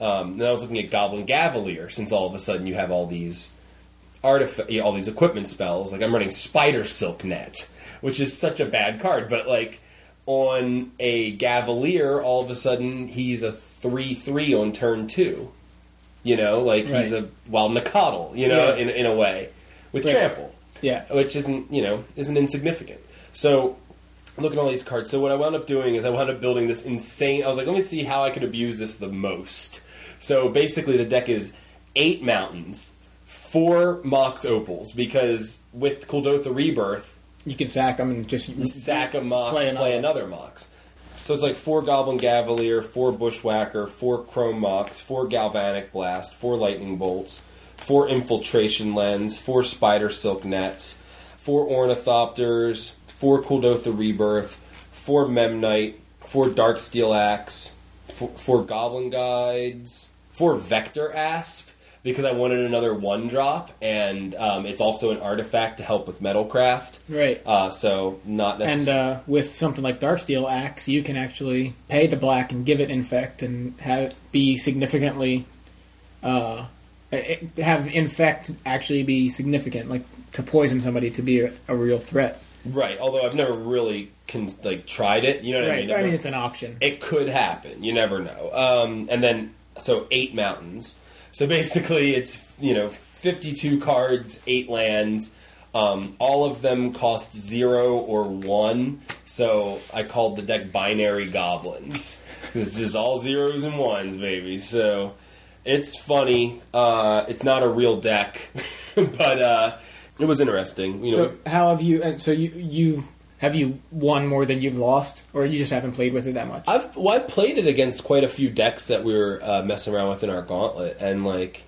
[0.00, 3.06] Um, I was looking at Goblin Gaveleer since all of a sudden you have all
[3.06, 3.56] these
[4.24, 5.92] artifact, all these equipment spells.
[5.92, 7.68] Like I'm running Spider Silk Net,
[8.00, 9.80] which is such a bad card, but like
[10.26, 15.52] on a Gaveleer, all of a sudden he's a three three on turn two.
[16.24, 18.76] You know, like he's a well Nacatl, you know, Yeah.
[18.76, 19.48] in in a way
[19.92, 20.12] with Right.
[20.14, 21.02] trample Yeah.
[21.10, 23.00] which isn't you know isn't insignificant.
[23.32, 23.76] So
[24.38, 25.10] looking at all these cards.
[25.10, 27.42] So what I wound up doing is I wound up building this insane.
[27.44, 29.80] I was like, let me see how I could abuse this the most.
[30.20, 31.52] So basically, the deck is
[31.96, 32.94] eight mountains,
[33.26, 39.20] four Mox Opals, because with Kuldotha Rebirth, You can sack them and just sack a
[39.20, 40.20] Mox, Play play another.
[40.22, 40.68] another, Mox.
[41.22, 46.56] So it's like four Goblin Gaveleer, four Bushwhacker, four Chrome Mox, four Galvanic Blast, four
[46.56, 47.42] Lightning Bolts,
[47.76, 51.00] four Infiltration Lens, four Spider Silk Nets,
[51.36, 54.56] four Ornithopters, four Kuldotha Rebirth,
[54.92, 57.76] four Memnite, four Darksteel Axe,
[58.08, 61.71] four, four Goblin Guides, four Vector Asp
[62.02, 66.20] because I wanted another one drop, and um, it's also an artifact to help with
[66.20, 66.98] Metalcraft.
[67.08, 67.40] Right.
[67.46, 69.14] Uh, so not And necessarily.
[69.16, 72.90] uh, with something like Darksteel Axe, you can actually pay the black and give it
[72.90, 75.44] infect and have it be significantly,
[76.22, 76.66] uh,
[77.58, 82.42] have infect actually be significant, like to poison somebody to be a, a real threat.
[82.64, 82.98] right.
[82.98, 84.10] Although I've never really
[84.64, 85.42] like tried it.
[85.42, 85.86] You know what I Right.
[85.88, 85.96] mean?
[85.96, 86.78] I mean, it's an option.
[86.80, 87.84] it could happen.
[87.84, 88.50] You never know.
[88.52, 90.98] Um, and then so eight mountains.
[91.32, 95.38] So basically, it's you know fifty-two cards, eight lands.
[95.74, 99.00] Um, all of them cost zero or one.
[99.24, 102.26] So I called the deck binary goblins.
[102.52, 104.58] This is all zeros and ones, baby.
[104.58, 105.14] So
[105.64, 106.60] it's funny.
[106.74, 108.50] Uh, it's not a real deck,
[108.94, 109.78] but uh,
[110.18, 111.02] it was interesting.
[111.02, 112.02] You know, So how have you?
[112.02, 113.04] And so you you
[113.42, 116.46] have you won more than you've lost, or you just haven't played with it that
[116.46, 116.64] much?
[116.68, 119.92] I've well, I played it against quite a few decks that we were uh, messing
[119.92, 121.64] around with in our gauntlet, and like,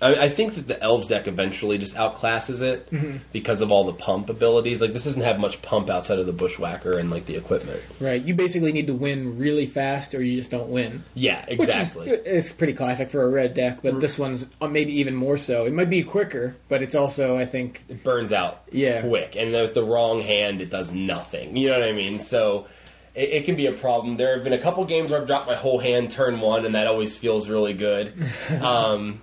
[0.00, 2.88] I, I think that the elves deck eventually just outclasses it
[3.32, 4.80] because of all the pump abilities.
[4.80, 7.80] Like, this doesn't have much pump outside of the bushwhacker and like the equipment.
[8.00, 8.22] Right.
[8.22, 11.04] You basically need to win really fast, or you just don't win.
[11.14, 12.08] Yeah, exactly.
[12.10, 15.36] Is it's pretty classic for a red deck, but this one's uh, maybe even more
[15.36, 15.64] so.
[15.66, 19.02] It might be quicker, but it's also I think it burns out Yeah.
[19.02, 21.56] quick, and with the wrong hand, it does nothing.
[21.56, 22.20] You know what I mean?
[22.20, 22.66] So.
[23.14, 24.16] It, it can be a problem.
[24.16, 26.74] There have been a couple games where I've dropped my whole hand turn one, and
[26.76, 28.12] that always feels really good.
[28.62, 29.22] Um,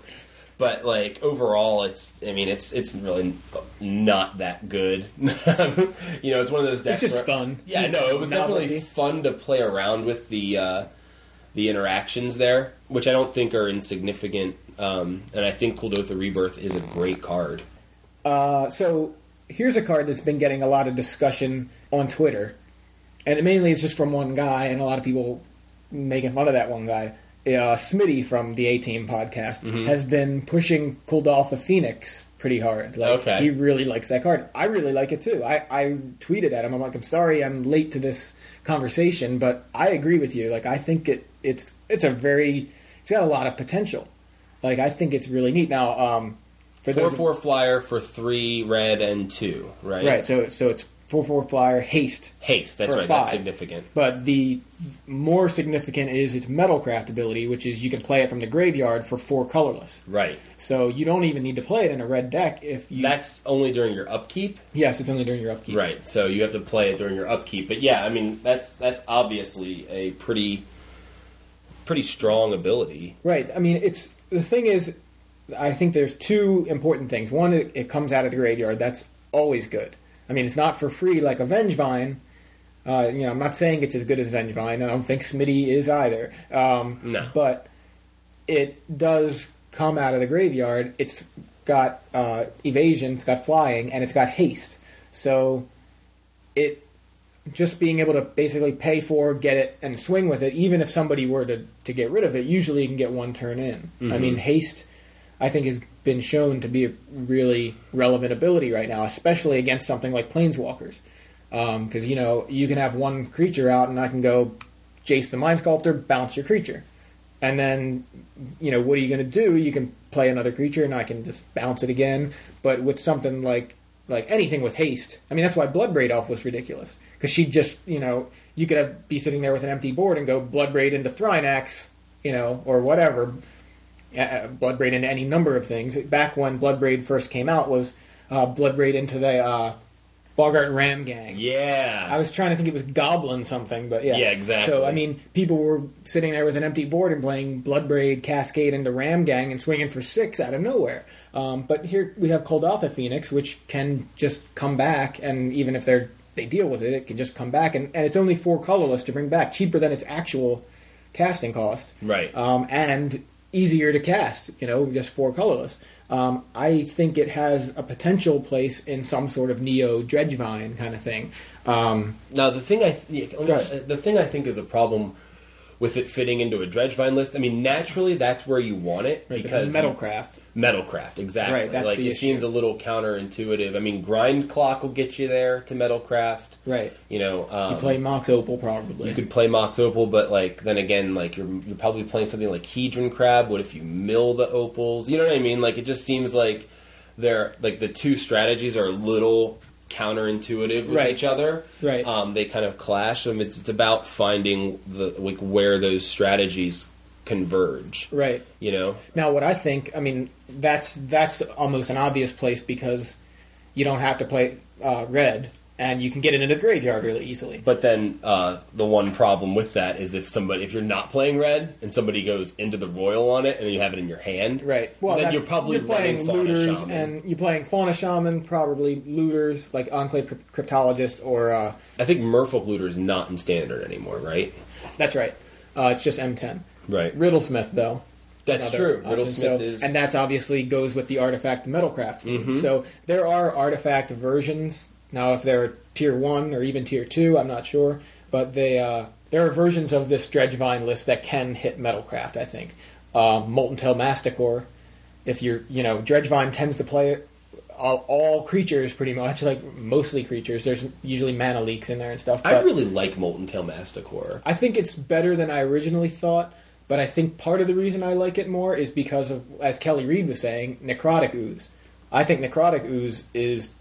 [0.57, 3.33] but like overall it's i mean it's it's really
[3.81, 5.05] not that good.
[5.17, 7.59] You know it's one of those decks it's just where- fun.
[7.65, 10.85] yeah no it was definitely fun to play around with the uh
[11.53, 14.55] the interactions there which i don't think are insignificant.
[14.79, 17.61] Um and i think kuldotha rebirth is a great card.
[18.23, 19.13] Uh, so
[19.49, 22.55] here's a card that's been getting a lot of discussion on Twitter,
[23.27, 25.43] and mainly it's just from one guy, and a lot of people
[25.91, 27.13] making fun of that one guy.
[27.47, 29.85] Uh, Smitty from the A Team podcast Mm-hmm.
[29.85, 32.97] has been pushing Kuldotha Phoenix pretty hard.
[32.97, 33.41] Like, Okay.
[33.43, 34.49] He really likes that card.
[34.55, 35.43] I really like it too.
[35.43, 35.83] I, I
[36.19, 36.73] tweeted at him.
[36.73, 40.49] I'm like, I'm sorry, I'm late to this conversation, but I agree with you.
[40.51, 42.69] Like, I think it it's it's a very
[43.01, 44.07] it's got a lot of potential.
[44.63, 45.69] Like, I think it's really neat.
[45.69, 46.37] Now, um,
[46.83, 51.23] for four four flyer for three red and two right Right, so so it's four
[51.23, 53.25] four flyer haste, haste that's right five.
[53.25, 54.59] that's significant but the
[55.07, 59.05] more significant is its metalcraft ability, which is you can play it from the graveyard
[59.05, 60.01] for four colorless.
[60.07, 63.01] right So you don't even need to play it in a red deck if you.
[63.01, 65.77] that's only during your upkeep yes, it's only during your upkeep.
[65.77, 66.07] Right.
[66.07, 67.67] So you have to play it during your upkeep.
[67.67, 70.63] But yeah, I mean that's that's obviously a pretty
[71.85, 73.15] pretty strong ability.
[73.23, 73.49] Right.
[73.55, 74.95] I mean, it's the thing is,
[75.57, 77.31] I think there's two important things.
[77.31, 78.79] One, it, it comes out of the graveyard.
[78.79, 79.95] That's always good.
[80.29, 82.17] I mean, it's not for free like a Vengevine.
[82.85, 84.83] Uh, you know, I'm not saying it's as good as Vengevine.
[84.83, 86.33] I don't think Smitty is either.
[86.51, 87.29] Um, No.
[87.33, 87.67] But
[88.47, 90.95] it does come out of the graveyard.
[90.99, 91.23] It's
[91.65, 94.77] got uh, evasion, it's got flying, and it's got haste.
[95.11, 95.67] So
[96.55, 96.85] it
[97.53, 100.89] just being able to basically pay for, get it, and swing with it, even if
[100.89, 103.91] somebody were to, to get rid of it, usually you can get one turn in.
[104.01, 104.85] I mean, haste,
[105.39, 109.85] I think, has been shown to be a really relevant ability right now, especially against
[109.85, 110.99] something like Planeswalkers.
[111.51, 114.55] Um, because, you know, you can have one creature out, and I can go
[115.05, 116.83] Jace the Mind Sculptor, bounce your creature.
[117.41, 118.05] And then,
[118.59, 119.55] you know, what are you going to do?
[119.55, 122.33] You can play another creature, and I can just bounce it again.
[122.63, 123.75] But with something like
[124.07, 127.87] like anything with haste, I mean, that's why Bloodbraid Elf was ridiculous because she just,
[127.87, 130.91] you know, you could have, be sitting there with an empty board and go Bloodbraid
[130.91, 131.89] into Thrinax,
[132.23, 133.33] you know, or whatever,
[134.17, 135.95] uh, Bloodbraid into any number of things.
[135.97, 137.93] Back when Bloodbraid first came out, was
[138.29, 139.73] uh, Bloodbraid into the uh,
[140.37, 141.35] Boggart Ram Gang.
[141.37, 142.07] Yeah.
[142.09, 144.17] I was trying to think it was Goblin something, but yeah.
[144.17, 144.73] Yeah, exactly.
[144.73, 148.73] So, I mean, people were sitting there with an empty board and playing Bloodbraid Cascade
[148.73, 151.05] into Ram Gang and swinging for six out of nowhere.
[151.33, 155.85] Um, but here we have Kuldotha Phoenix, which can just come back, and even if
[155.85, 158.61] they're they deal with it, it can just come back, and, and it's only four
[158.61, 160.65] colorless to bring back, cheaper than its actual
[161.13, 162.35] casting cost Right.
[162.35, 163.23] um, and
[163.55, 164.51] easier to cast.
[164.59, 165.79] You know, just four colorless.
[166.09, 170.93] Um, I think it has a potential place in some sort of neo Dredgevine kind
[170.93, 171.31] of thing.
[171.65, 173.31] Um, Now the thing I th-
[173.87, 175.15] the thing I think is a problem
[175.79, 177.35] with it fitting into a Dredgevine list.
[177.35, 180.39] I mean, naturally that's where you want it because Metalcraft.
[180.55, 181.59] Metalcraft, exactly.
[181.61, 182.19] Right, that's like the it issue.
[182.19, 183.75] seems a little counterintuitive.
[183.75, 186.55] I mean, Grindclock will get you there to Metalcraft.
[186.65, 186.93] Right.
[187.09, 189.09] You know, um, You play Mox Opal probably.
[189.09, 192.49] You could play Mox Opal, but like then again, like you're you're probably playing something
[192.49, 193.49] like Hedron Crab.
[193.49, 195.09] What if you mill the opals?
[195.09, 195.59] You know what I mean?
[195.59, 196.69] Like it just seems like
[197.17, 201.13] they're like the two strategies are a little counterintuitive with Right.
[201.13, 201.63] each other.
[201.81, 202.05] Right.
[202.07, 203.27] Um, they kind of clash.
[203.27, 206.87] Um, it's, it's about finding the like where those strategies
[207.25, 208.07] converge.
[208.11, 208.45] Right.
[208.59, 208.95] You know.
[209.15, 213.15] Now, what I think, I mean, that's that's almost an obvious place because
[213.73, 217.25] you don't have to play uh, red, and you can get into the graveyard really
[217.25, 217.61] easily.
[217.63, 221.37] But then uh, the one problem with that is if somebody if you're not playing
[221.37, 224.19] red and somebody goes into the Roil on it and you have it in your
[224.19, 224.95] hand, Right.
[225.01, 226.95] Well, then you're probably you're playing looters, Shaman.
[226.95, 232.65] and you're playing fauna shaman, probably looters like enclave cryptologist, or uh, I think Merfolk
[232.65, 234.53] Looter is not in standard anymore, right?
[234.97, 235.33] that's right.
[235.75, 236.61] Uh, it's just M10.
[236.87, 237.17] Right.
[237.17, 238.01] Riddlesmith, though.
[238.45, 238.97] That's true.
[239.03, 239.11] option.
[239.11, 242.21] Riddlesmith So- is and that's obviously goes with the artifact metalcraft.
[242.21, 242.57] Mm-hmm.
[242.57, 245.33] So there are artifact versions now.
[245.33, 249.47] If they're tier one or even tier two, I'm not sure, but they uh, there
[249.47, 252.37] are versions of this Dredgevine list that can hit metalcraft.
[252.37, 252.75] I think
[253.15, 254.67] uh, Molten Tail Masticore.
[255.25, 257.17] If you're, you know, Dredgevine tends to play
[257.75, 260.63] all, all creatures pretty much, like mostly creatures.
[260.63, 262.45] There's usually mana leaks in there and stuff.
[262.45, 264.43] I really like Molten Tail Masticore.
[264.45, 266.53] I think it's better than I originally thought,
[266.87, 269.79] but I think part of the reason I like it more is because of, as
[269.79, 271.69] Kelly Reed was saying, necrotic ooze.
[272.11, 273.73] I think necrotic ooze is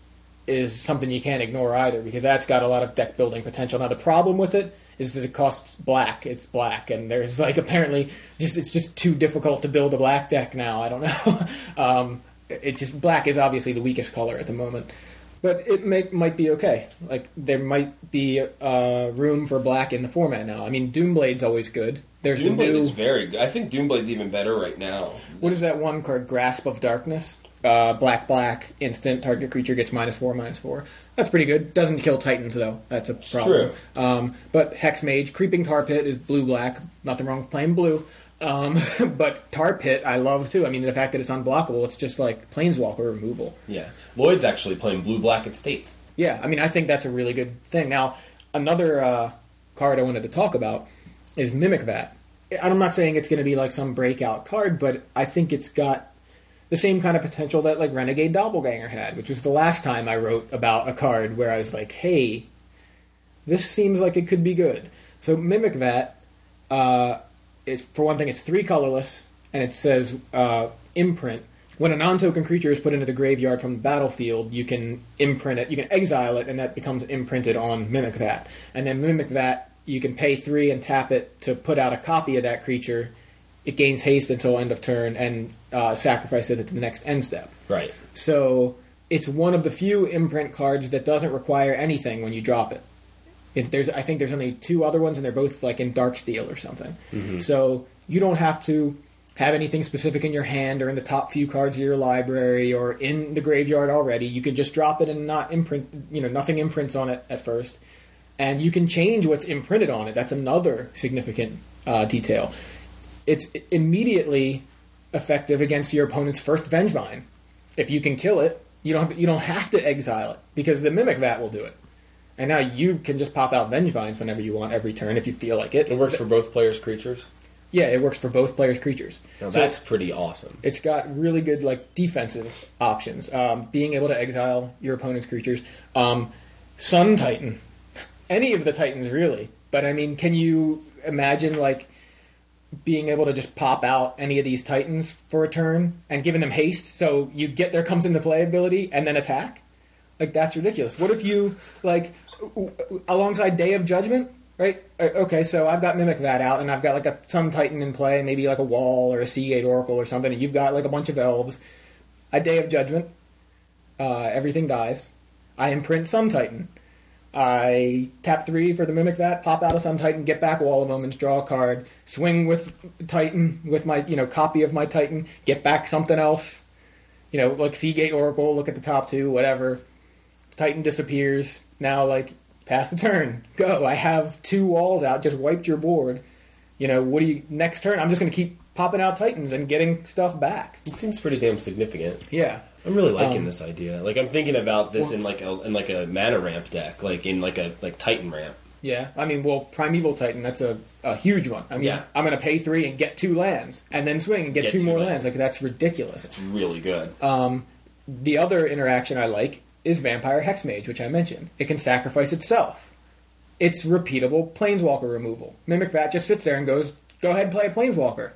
[0.47, 3.79] is something you can't ignore either because that's got a lot of deck building potential.
[3.79, 6.27] Now the problem with it is that it costs black.
[6.27, 10.29] It's black, and there's like apparently just it's just too difficult to build a black
[10.29, 10.83] deck now.
[10.83, 11.47] I don't know.
[11.83, 14.91] um, it just black is obviously the weakest color at the moment.
[15.43, 16.89] But it may, might be okay.
[17.07, 20.65] Like there might be uh, room for black in the format now.
[20.65, 22.03] I mean, Doomblade's always good.
[22.25, 22.79] There's the Doomblade new.
[22.79, 23.41] is very good.
[23.41, 25.13] I think Doomblade's even better right now.
[25.41, 26.27] What is that one card?
[26.27, 27.39] Grasp of Darkness.
[27.63, 29.23] Uh, black, black, instant.
[29.23, 30.85] Target creature gets minus four, minus four.
[31.17, 31.73] That's pretty good.
[31.73, 32.83] Doesn't kill Titans though.
[32.89, 33.73] That's a problem.
[33.97, 36.79] Um, but Hex Mage, Creeping Tar Pit is blue, black.
[37.05, 38.07] Nothing wrong with playing blue.
[38.41, 38.79] Um,
[39.17, 40.67] but Tar Pit, I love too.
[40.67, 43.57] I mean, the fact that it's unblockable, it's just like Planeswalker removal.
[43.67, 43.91] Yeah.
[44.17, 45.97] Lloyd's actually playing blue black at states.
[46.17, 47.89] Yeah, I mean, I think that's a really good thing.
[47.89, 48.17] Now,
[48.53, 49.33] another uh,
[49.77, 50.87] card I wanted to talk about
[51.37, 52.17] is Mimic Vat.
[52.63, 55.69] I'm not saying it's going to be like some breakout card, but I think it's
[55.69, 56.13] got
[56.71, 60.09] the same kind of potential that like Renegade Doppelganger had, which was the last time
[60.09, 62.47] I wrote about a card where I was like, hey,
[63.47, 64.91] this seems like it could be good.
[65.21, 66.17] So Mimic Vat.
[66.71, 67.21] uh,
[67.67, 71.45] is for one thing, it's three colorless, and it says uh, imprint.
[71.77, 75.59] When a non-token creature is put into the graveyard from the battlefield, you can imprint
[75.59, 75.71] it.
[75.71, 78.47] You can exile it, and that becomes imprinted on Mimic Vat.
[78.75, 81.97] And then Mimic Vat, you can pay three and tap it to put out a
[81.97, 83.11] copy of that creature.
[83.65, 87.25] It gains haste until end of turn, and uh, sacrifice it at the next end
[87.25, 87.53] step.
[87.69, 87.95] Right.
[88.13, 88.77] So
[89.11, 92.83] it's one of the few imprint cards that doesn't require anything when you drop it.
[93.55, 96.19] If there's, I think there's only two other ones, and they're both like in dark
[96.19, 96.97] steel or something.
[97.41, 98.97] So you don't have to
[99.37, 102.73] have anything specific in your hand or in the top few cards of your library
[102.73, 104.27] or in the graveyard already.
[104.27, 105.89] You can just drop it and not imprint.
[106.11, 107.79] You know, nothing imprints on it at first,
[108.39, 110.15] and you can change what's imprinted on it.
[110.15, 112.53] That's another significant uh, detail.
[113.27, 114.63] It's immediately
[115.13, 117.23] effective against your opponent's first Vengevine.
[117.77, 120.91] If you can kill it, you don't you don't have to exile it because the
[120.91, 121.77] Mimic Vat will do it.
[122.37, 125.33] And now you can just pop out Vengevines whenever you want every turn if you
[125.33, 125.89] feel like it.
[125.91, 127.27] It works for both players' creatures.
[127.71, 129.21] Yeah, it works for both players' creatures.
[129.41, 130.59] Now So that's pretty awesome.
[130.63, 133.33] it's got really good like defensive options.
[133.33, 135.63] Um, being able to exile your opponent's creatures.
[135.97, 136.33] Um,
[136.77, 137.61] Sun Titan,
[138.29, 139.49] any of the Titans really.
[139.71, 141.89] But I mean, can you imagine like
[142.85, 146.41] being able to just pop out any of these Titans for a turn and giving
[146.41, 146.95] them haste?
[146.97, 149.63] So you get there comes into play ability and then attack.
[150.21, 150.99] Like that's ridiculous.
[150.99, 152.15] What if you like
[153.09, 154.31] alongside Day of Judgment?
[154.57, 154.85] Right.
[155.01, 155.43] Uh, Okay.
[155.43, 158.23] So I've got Mimic Vat out, and I've got like a Sun Titan in play,
[158.23, 160.33] maybe like a Wall or a Sea Gate Oracle or something.
[160.33, 161.61] And you've got like a bunch of elves.
[162.33, 163.09] A Day of Judgment.
[163.99, 165.09] Uh, everything dies.
[165.59, 166.69] I imprint Sun Titan.
[167.35, 170.83] I tap three for the Mimic Vat, pop out a Sun Titan, get back all
[170.83, 171.87] of and draw a card.
[172.05, 172.73] Swing with
[173.09, 176.63] Titan with my you know copy of my Titan, get back something else.
[177.33, 178.55] You know, like Sea Gate Oracle.
[178.55, 179.81] Look at the top two, whatever.
[180.57, 181.61] Titan disappears.
[181.81, 182.33] Now, like,
[182.65, 183.45] pass the turn.
[183.57, 183.85] Go.
[183.85, 185.23] I have two walls out.
[185.23, 186.23] Just wiped your board.
[186.79, 187.99] You know, what do you next turn?
[187.99, 190.79] I'm just going to keep popping out Titans and getting stuff back.
[190.87, 192.21] It seems pretty damn significant.
[192.31, 192.61] Yeah.
[192.87, 194.03] I'm really liking Um, this idea.
[194.03, 197.25] Like I'm thinking about this in like a in like a mana ramp deck, like
[197.25, 198.57] in like a like Titan ramp.
[198.83, 199.09] Yeah.
[199.17, 201.65] I mean, well, Primeval Titan, that's a, a huge one.
[201.71, 202.03] I mean, Yeah.
[202.15, 204.73] I'm going to pay three and get two lands, and then swing and get, Get
[204.73, 205.25] two, two more lands.
[205.25, 205.25] lands.
[205.25, 206.27] Like, that's ridiculous.
[206.27, 207.15] It's really good.
[208.07, 211.49] The other interaction I like is Vampire Hexmage, which I mentioned.
[211.59, 212.93] It can sacrifice itself.
[213.59, 215.57] It's repeatable Planeswalker removal.
[215.67, 218.33] Mimic Vat just sits there and goes, "Go ahead, and play a Planeswalker.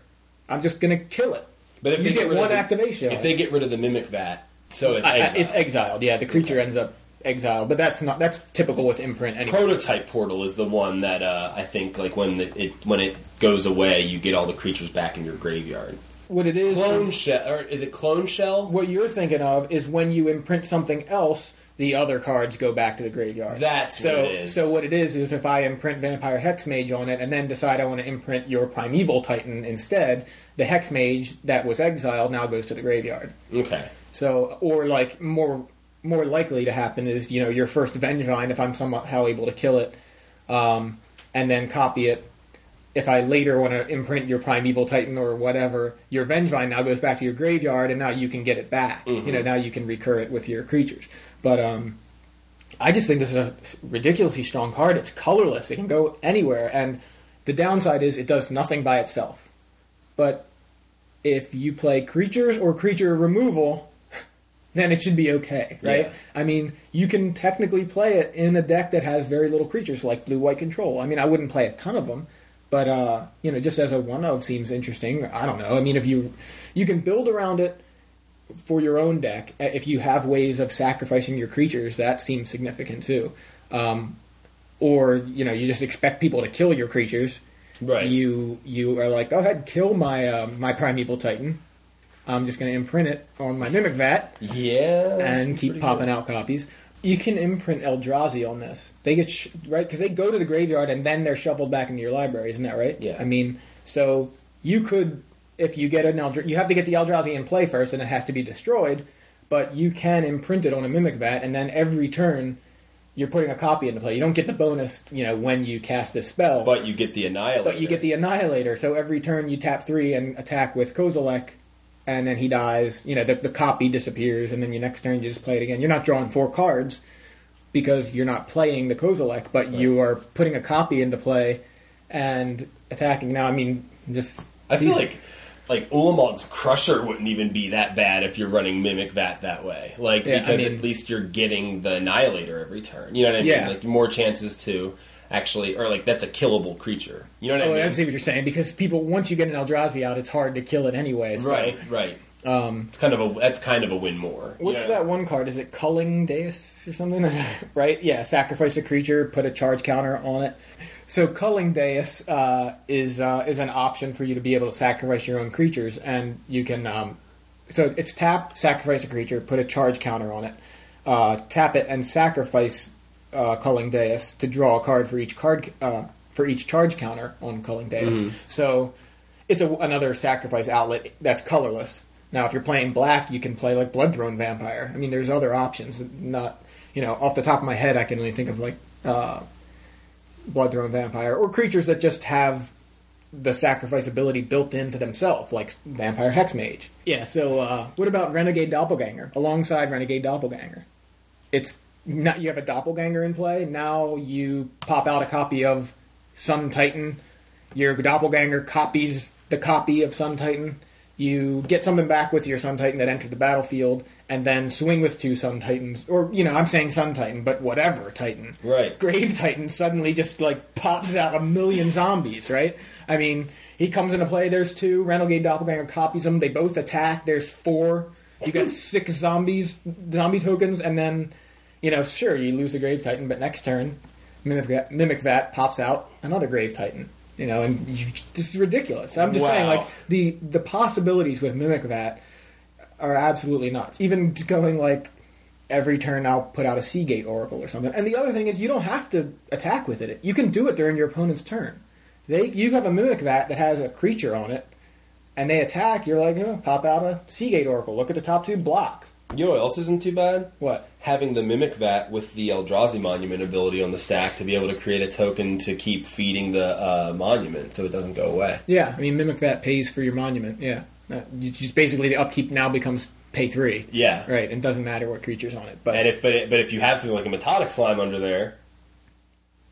[0.49, 1.47] I'm just going to kill it."
[1.83, 4.07] but if you they get one the- activation, if they get rid of the mimic
[4.09, 5.41] vat, so it's I- I- exiled.
[5.43, 6.03] it's exiled.
[6.03, 6.95] Yeah, the creature ends up
[7.25, 7.69] exiled.
[7.69, 9.51] But that's not that's typical with imprint anyway.
[9.59, 13.17] Prototype portal is the one that uh, I think like when it, it when it
[13.41, 15.99] goes away, you get all the creatures back in your graveyard.
[16.29, 18.67] what it is, Clone is- shell, or is it clone shell?
[18.69, 22.97] what you're thinking of is when you imprint something else, the other cards go back
[22.97, 23.59] to the graveyard.
[23.59, 24.23] That's so.
[24.23, 24.55] what it is.
[24.55, 27.47] So what it is is if I imprint Vampire Hex Mage on it, and then
[27.47, 30.27] decide I want to imprint your Primeval Titan instead,
[30.57, 33.33] the Hex Mage that was exiled now goes to the graveyard.
[33.55, 33.89] Okay.
[34.11, 35.67] So, or like more
[36.03, 39.53] more likely to happen is you know your first Vengevine if I'm somehow able to
[39.53, 39.95] kill it,
[40.49, 40.99] um,
[41.33, 42.29] and then copy it.
[42.95, 46.99] If I later want to imprint your Primeval Titan or whatever, your Vengevine now goes
[46.99, 49.07] back to your graveyard, and now you can get it back.
[49.07, 51.07] You know, now you can recur it with your creatures.
[51.43, 51.99] But um,
[52.81, 54.97] I just think this is a ridiculously strong card.
[54.97, 57.01] It's colorless; it can go anywhere, and
[57.45, 59.49] the downside is it does nothing by itself.
[60.17, 60.47] But
[61.25, 63.91] if you play creatures or creature removal,
[64.75, 66.07] then it should be okay, right?
[66.07, 66.13] Yeah.
[66.35, 70.05] I mean, you can technically play it in a deck that has very little creatures
[70.05, 71.01] like blue white control.
[71.01, 72.27] I mean, I wouldn't play a ton of them,
[72.71, 75.27] but uh, you know, just as a one of seems interesting.
[75.27, 75.77] I don't know.
[75.77, 76.35] I mean, if you
[76.75, 77.81] you can build around it
[78.57, 82.49] for your own deck, uh, if you have ways of sacrificing your creatures, that seems
[82.49, 83.33] significant too.
[83.71, 84.17] Um,
[84.81, 87.41] or you know, you just expect people to kill your creatures.
[87.81, 88.07] Right.
[88.09, 91.61] You you are like, go ahead, kill my uh, my primeval titan.
[92.27, 95.17] I'm just going to imprint it on my mimic vat Yeah.
[95.19, 96.67] and keep popping out copies.
[97.03, 98.93] You can imprint Eldrazi on this.
[99.03, 101.89] They get sh- right because they go to the graveyard and then they're shuffled back
[101.89, 102.51] into your library.
[102.51, 103.01] Isn't that right?
[103.01, 103.17] Yeah.
[103.19, 104.31] I mean, so
[104.63, 105.23] you could,
[105.59, 108.01] if you get an Eldra- you have to get the Eldrazi in play first, and
[108.03, 109.07] it has to be destroyed.
[109.49, 112.59] But you can imprint it on a mimic vat, and then every turn
[113.15, 114.15] you're putting a copy into play.
[114.15, 117.15] You don't get the bonus, you know, when you cast a spell, But you get
[117.15, 117.65] the annihilator.
[117.65, 118.77] but you get the Annihilator.
[118.77, 121.49] So every turn you tap three and attack with Kozilek,
[122.07, 123.05] and then he dies.
[123.05, 125.63] You know, the, the copy disappears, and then your next turn you just play it
[125.65, 125.81] again.
[125.81, 127.01] You're not drawing four cards
[127.73, 131.61] because you're not playing the Kozilek, but you are putting a copy into play
[132.09, 133.33] and attacking.
[133.33, 135.19] Now, I mean, just I feel like
[135.69, 139.95] like Ulamog's Crusher wouldn't even be that bad if you're running Mimic Vat that way.
[139.99, 143.15] Like Yeah, I because mean- at least you're getting the Annihilator every turn.
[143.15, 143.49] You know what I mean?
[143.49, 143.69] Yeah.
[143.69, 144.95] Like more chances to
[145.31, 147.27] actually, or like that's a killable creature.
[147.41, 147.85] You know what Oh, I mean?
[147.85, 150.55] I see what you're saying because people once you get an Eldrazi out, it's hard
[150.55, 151.37] to kill it anyway.
[151.39, 151.51] So.
[151.51, 152.19] Right, right.
[152.47, 154.55] Um, It's kind of a that's kind of a win more.
[154.59, 154.87] What's Yeah.
[154.89, 155.49] that one card?
[155.49, 157.29] Is it Culling Dais or something?
[157.75, 158.01] right?
[158.03, 160.55] Yeah, sacrifice a creature, put a charge counter on it.
[161.09, 164.77] So Culling Dais uh, is uh, is an option for you to be able to
[164.77, 166.87] sacrifice your own creatures, and you can.
[166.87, 167.17] Um,
[167.71, 170.55] so it's tap, sacrifice a creature, put a charge counter on it,
[171.07, 172.91] uh, tap it, and sacrifice
[173.33, 177.35] uh, Culling Dais to draw a card for each card uh, for each charge counter
[177.41, 178.31] on Culling Dais.
[178.47, 178.93] So
[179.49, 182.05] it's a, another sacrifice outlet that's colorless.
[182.33, 184.93] Now, if you're playing black, you can play like Bloodthrone Vampire.
[184.95, 186.03] I mean, there's other options.
[186.21, 188.77] Not, you know, off the top of my head, I can only think of like
[190.49, 192.73] Bloodthrone Vampire or creatures that just have
[193.33, 196.89] the sacrifice ability built into themselves, like Vampire Hexmage.
[197.05, 197.25] Yeah.
[197.25, 200.85] So, uh, what about Renegade Doppelganger alongside Renegade Doppelganger?
[201.53, 203.65] It's not you have a doppelganger in play.
[203.67, 205.93] Now you pop out a copy of
[206.35, 207.17] Sun Titan.
[207.75, 210.81] Your doppelganger copies the copy of Sun Titan.
[211.19, 215.01] You get something back with your Sun Titan that entered the battlefield, and then swing
[215.01, 218.55] with two Sun Titans, or you know, I'm saying Sun Titan, but whatever Titan.
[218.63, 218.97] Right.
[218.99, 222.77] Grave Titan suddenly just like pops out a million zombies, right?
[223.09, 224.49] I mean, he comes into play.
[224.49, 225.03] There's two.
[225.03, 226.39] Renegade Doppelganger copies them.
[226.39, 227.27] They both attack.
[227.27, 228.13] There's four.
[228.47, 229.79] You got six zombies,
[230.13, 231.33] zombie tokens, and then,
[231.83, 233.99] you know, sure you lose the Grave Titan, but next turn,
[234.45, 237.09] Mimic Vat, Mimic Vat pops out another Grave Titan.
[237.39, 239.17] You know, and you, this is ridiculous.
[239.17, 242.21] I'm just saying, like the the possibilities with Mimic Vat
[242.99, 244.01] are absolutely nuts.
[244.01, 245.11] Even going like
[245.71, 247.95] every turn I'll put out a Sea Gate Oracle or something.
[247.95, 250.19] And the other thing is you don't have to attack with it.
[250.23, 251.81] You can do it during your opponent's turn.
[252.27, 254.67] They you have a Mimic Vat that has a creature on it,
[255.37, 256.07] and they attack.
[256.07, 257.97] You're like, oh, pop out a Sea Gate Oracle.
[257.97, 259.08] Look at the top two block.
[259.37, 260.53] You know what else isn't too bad?
[260.59, 260.89] What?
[261.01, 264.69] Having the Mimic Vat with the Eldrazi Monument ability on the stack to be able
[264.69, 268.59] to create a token to keep feeding the uh, monument so it doesn't go away.
[268.67, 270.61] Yeah, I mean Mimic Vat pays for your monument.
[270.61, 273.87] Yeah, Uh, you just basically the upkeep now becomes pay three.
[273.93, 274.25] Yeah.
[274.31, 274.45] right.
[274.51, 275.79] And it doesn't matter what creatures on it.
[275.85, 278.19] But And if but it, but if you have something like a Mitotic Slime under
[278.19, 278.57] there,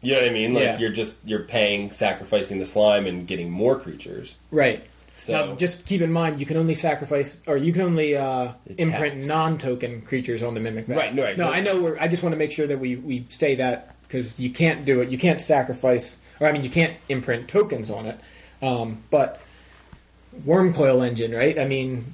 [0.03, 0.53] you know what I mean?
[0.53, 0.79] Like Yeah.
[0.79, 4.37] you're just you're paying, sacrificing the slime and getting more creatures.
[4.51, 4.85] Right.
[5.17, 8.53] So now, just keep in mind, you can only sacrifice, or you can only uh,
[8.77, 10.87] imprint non-token creatures on the mimic.
[10.87, 10.97] Vat.
[10.97, 11.39] Right, no, right.
[11.39, 11.81] No, I know.
[11.81, 14.85] We're, I just want to make sure that we we say that because you can't
[14.85, 15.09] do it.
[15.09, 18.21] You can't sacrifice, or I mean, you can't imprint tokens on it.
[18.61, 19.41] Um, but
[20.45, 21.59] Wurmcoil Engine, right?
[21.59, 22.05] I mean,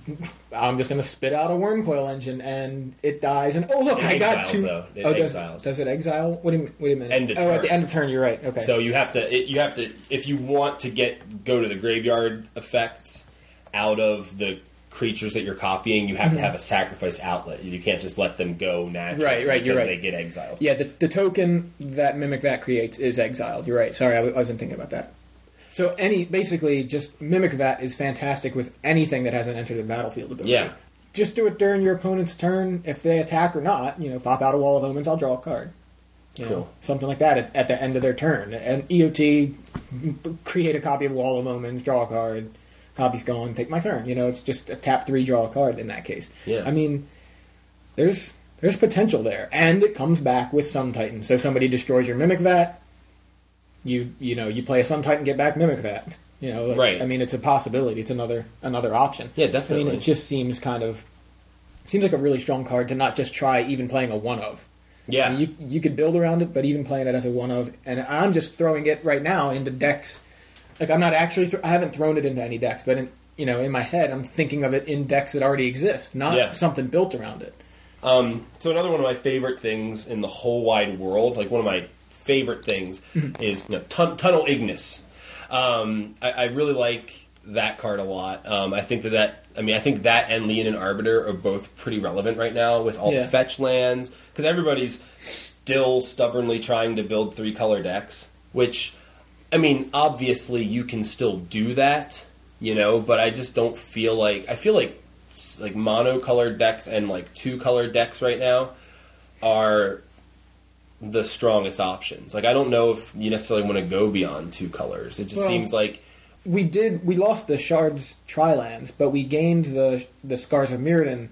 [0.54, 3.56] I'm just going to spit out a Wurmcoil Engine and it dies.
[3.56, 4.62] And oh look, It I got exiles, two.
[4.62, 4.84] though.
[4.94, 5.64] It oh, does, exiles.
[5.64, 6.32] does it exile?
[6.42, 7.12] What do you wait a minute?
[7.14, 8.44] End of oh, at the end of turn, you're right.
[8.44, 8.60] Okay.
[8.60, 11.68] So you have to it, you have to if you want to get go to
[11.68, 13.30] the graveyard effects
[13.74, 14.60] out of the
[14.90, 16.36] creatures that you're copying, you have Mm-hmm.
[16.36, 17.64] to have a sacrifice outlet.
[17.64, 19.24] You can't just let them go naturally.
[19.24, 19.96] Right, right, you're because right.
[19.96, 20.58] They get exiled.
[20.60, 23.66] yeah, the, the token that Mimic Vat creates is exiled.
[23.66, 23.94] You're right.
[23.94, 25.14] Sorry, I, w- I wasn't thinking about that.
[25.72, 30.30] So any basically just Mimic Vat is fantastic with anything that hasn't entered the battlefield
[30.30, 30.52] ability.
[30.52, 30.72] Yeah.
[31.14, 32.82] Just do it during your opponent's turn.
[32.86, 35.08] If they attack or not, you know, pop out a wall of omens.
[35.08, 35.72] I'll draw a card.
[36.36, 36.70] You know, Cool.
[36.80, 38.54] something like that at, at the end of their turn.
[38.54, 39.54] And EOT,
[40.44, 42.50] create a copy of Wall of Omens, draw a card.
[42.94, 43.52] Copy's gone.
[43.54, 44.06] Take my turn.
[44.08, 46.30] You know, it's just a tap three, draw a card in that case.
[46.46, 46.64] Yeah.
[46.66, 47.06] I mean,
[47.96, 51.22] there's there's potential there, and it comes back with Sun Titan.
[51.22, 52.80] So somebody destroys your Mimic Vat,
[53.84, 56.16] you you know you play a Sun Titan, get back Mimic Vat.
[56.40, 57.02] You know, like, Right.
[57.02, 58.00] I mean, it's a possibility.
[58.00, 59.30] It's another another option.
[59.36, 59.84] Yeah, I definitely.
[59.84, 61.04] mean, it just seems kind of
[61.86, 64.66] seems like a really strong card to not just try even playing a one of.
[65.06, 65.28] yeah.
[65.28, 67.50] I mean, you you could build around it, but even playing it as a one
[67.52, 70.20] of, and I'm just throwing it right now into decks.
[70.80, 73.46] Like I'm not actually, th- I haven't thrown it into any decks, but in you
[73.46, 76.52] know, in my head, I'm thinking of it in decks that already exist, not Yeah.
[76.54, 77.54] something built around it.
[78.02, 81.60] Um, so another one of my favorite things in the whole wide world, like one
[81.60, 81.86] of my
[82.22, 83.42] favorite things, Mm-hmm.
[83.42, 85.06] is you know, Tun- Tunnel Ignus.
[85.50, 87.12] Um, I, I really like
[87.46, 88.46] that card a lot.
[88.46, 91.76] Um, I think that that I mean I think that and Leonin Arbiter are both
[91.76, 93.22] pretty relevant right now with all Yeah.
[93.22, 98.94] the fetch lands because everybody's still stubbornly trying to build three color decks, which
[99.52, 102.24] I mean obviously you can still do that,
[102.60, 105.02] you know, but I just don't feel like I feel like
[105.60, 108.70] like monocolored decks and like two color decks right now
[109.42, 110.00] are
[111.02, 112.32] the strongest options.
[112.34, 115.18] Like I don't know if you necessarily want to go beyond two colors.
[115.18, 116.00] It just Well- seems like
[116.44, 121.28] We did, we lost the Shards Trilands, but we gained the the Scars of Mirrodin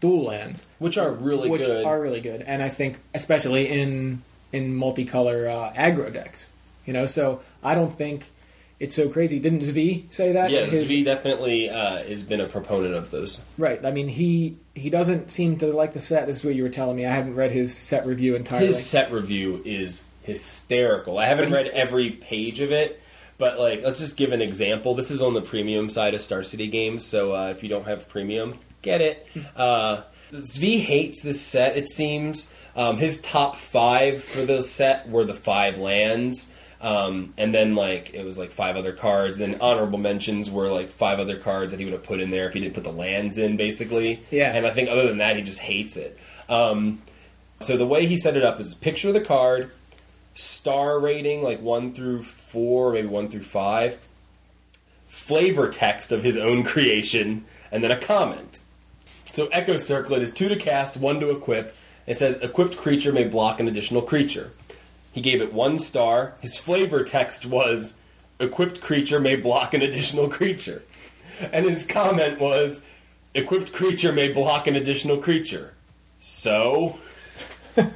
[0.00, 1.84] dual lands, which are really which good.
[1.84, 6.48] are really good, and I think especially in in multicolor uh, aggro decks.
[6.86, 8.30] You know, so I don't think
[8.78, 9.38] it's so crazy.
[9.38, 10.50] Didn't Zvi say that?
[10.50, 13.44] yeah, His- Zvi definitely uh, has been a proponent of those.
[13.58, 13.84] Right.
[13.84, 16.26] I mean, he he doesn't seem to like the set.
[16.26, 17.06] This is what you were telling me.
[17.06, 18.66] I haven't read his set review entirely.
[18.66, 21.18] His set review is hysterical.
[21.18, 23.00] I haven't he- read every page of it,
[23.38, 24.94] but like, let's just give an example.
[24.94, 27.86] This is on the premium side of Star City Games, so uh, if you don't
[27.86, 29.26] have premium, get it.
[29.56, 30.02] Uh,
[30.32, 31.76] Zvi hates this set.
[31.76, 36.52] It seems um, his top five for the set were the five lands.
[36.80, 39.38] Um, and then like it was like five other cards.
[39.38, 42.46] Then honorable mentions were like five other cards that he would have put in there
[42.46, 44.22] if he didn't put the lands in, basically.
[44.30, 44.52] Yeah.
[44.52, 46.18] And I think other than that, he just hates it.
[46.48, 47.02] Um,
[47.60, 49.70] so the way he set it up is picture the card,
[50.34, 53.98] star rating like one through four, maybe one through five,
[55.08, 58.60] flavor text of his own creation, and then a comment.
[59.32, 61.74] So Echo Circlet is two to cast, one to equip.
[62.06, 64.52] It says equipped creature may block an additional creature.
[65.16, 66.34] He gave it one star.
[66.40, 67.98] His flavor text was
[68.38, 70.82] equipped creature may block an additional creature.
[71.50, 72.84] And his comment was
[73.34, 75.72] equipped creature may block an additional creature.
[76.18, 76.98] So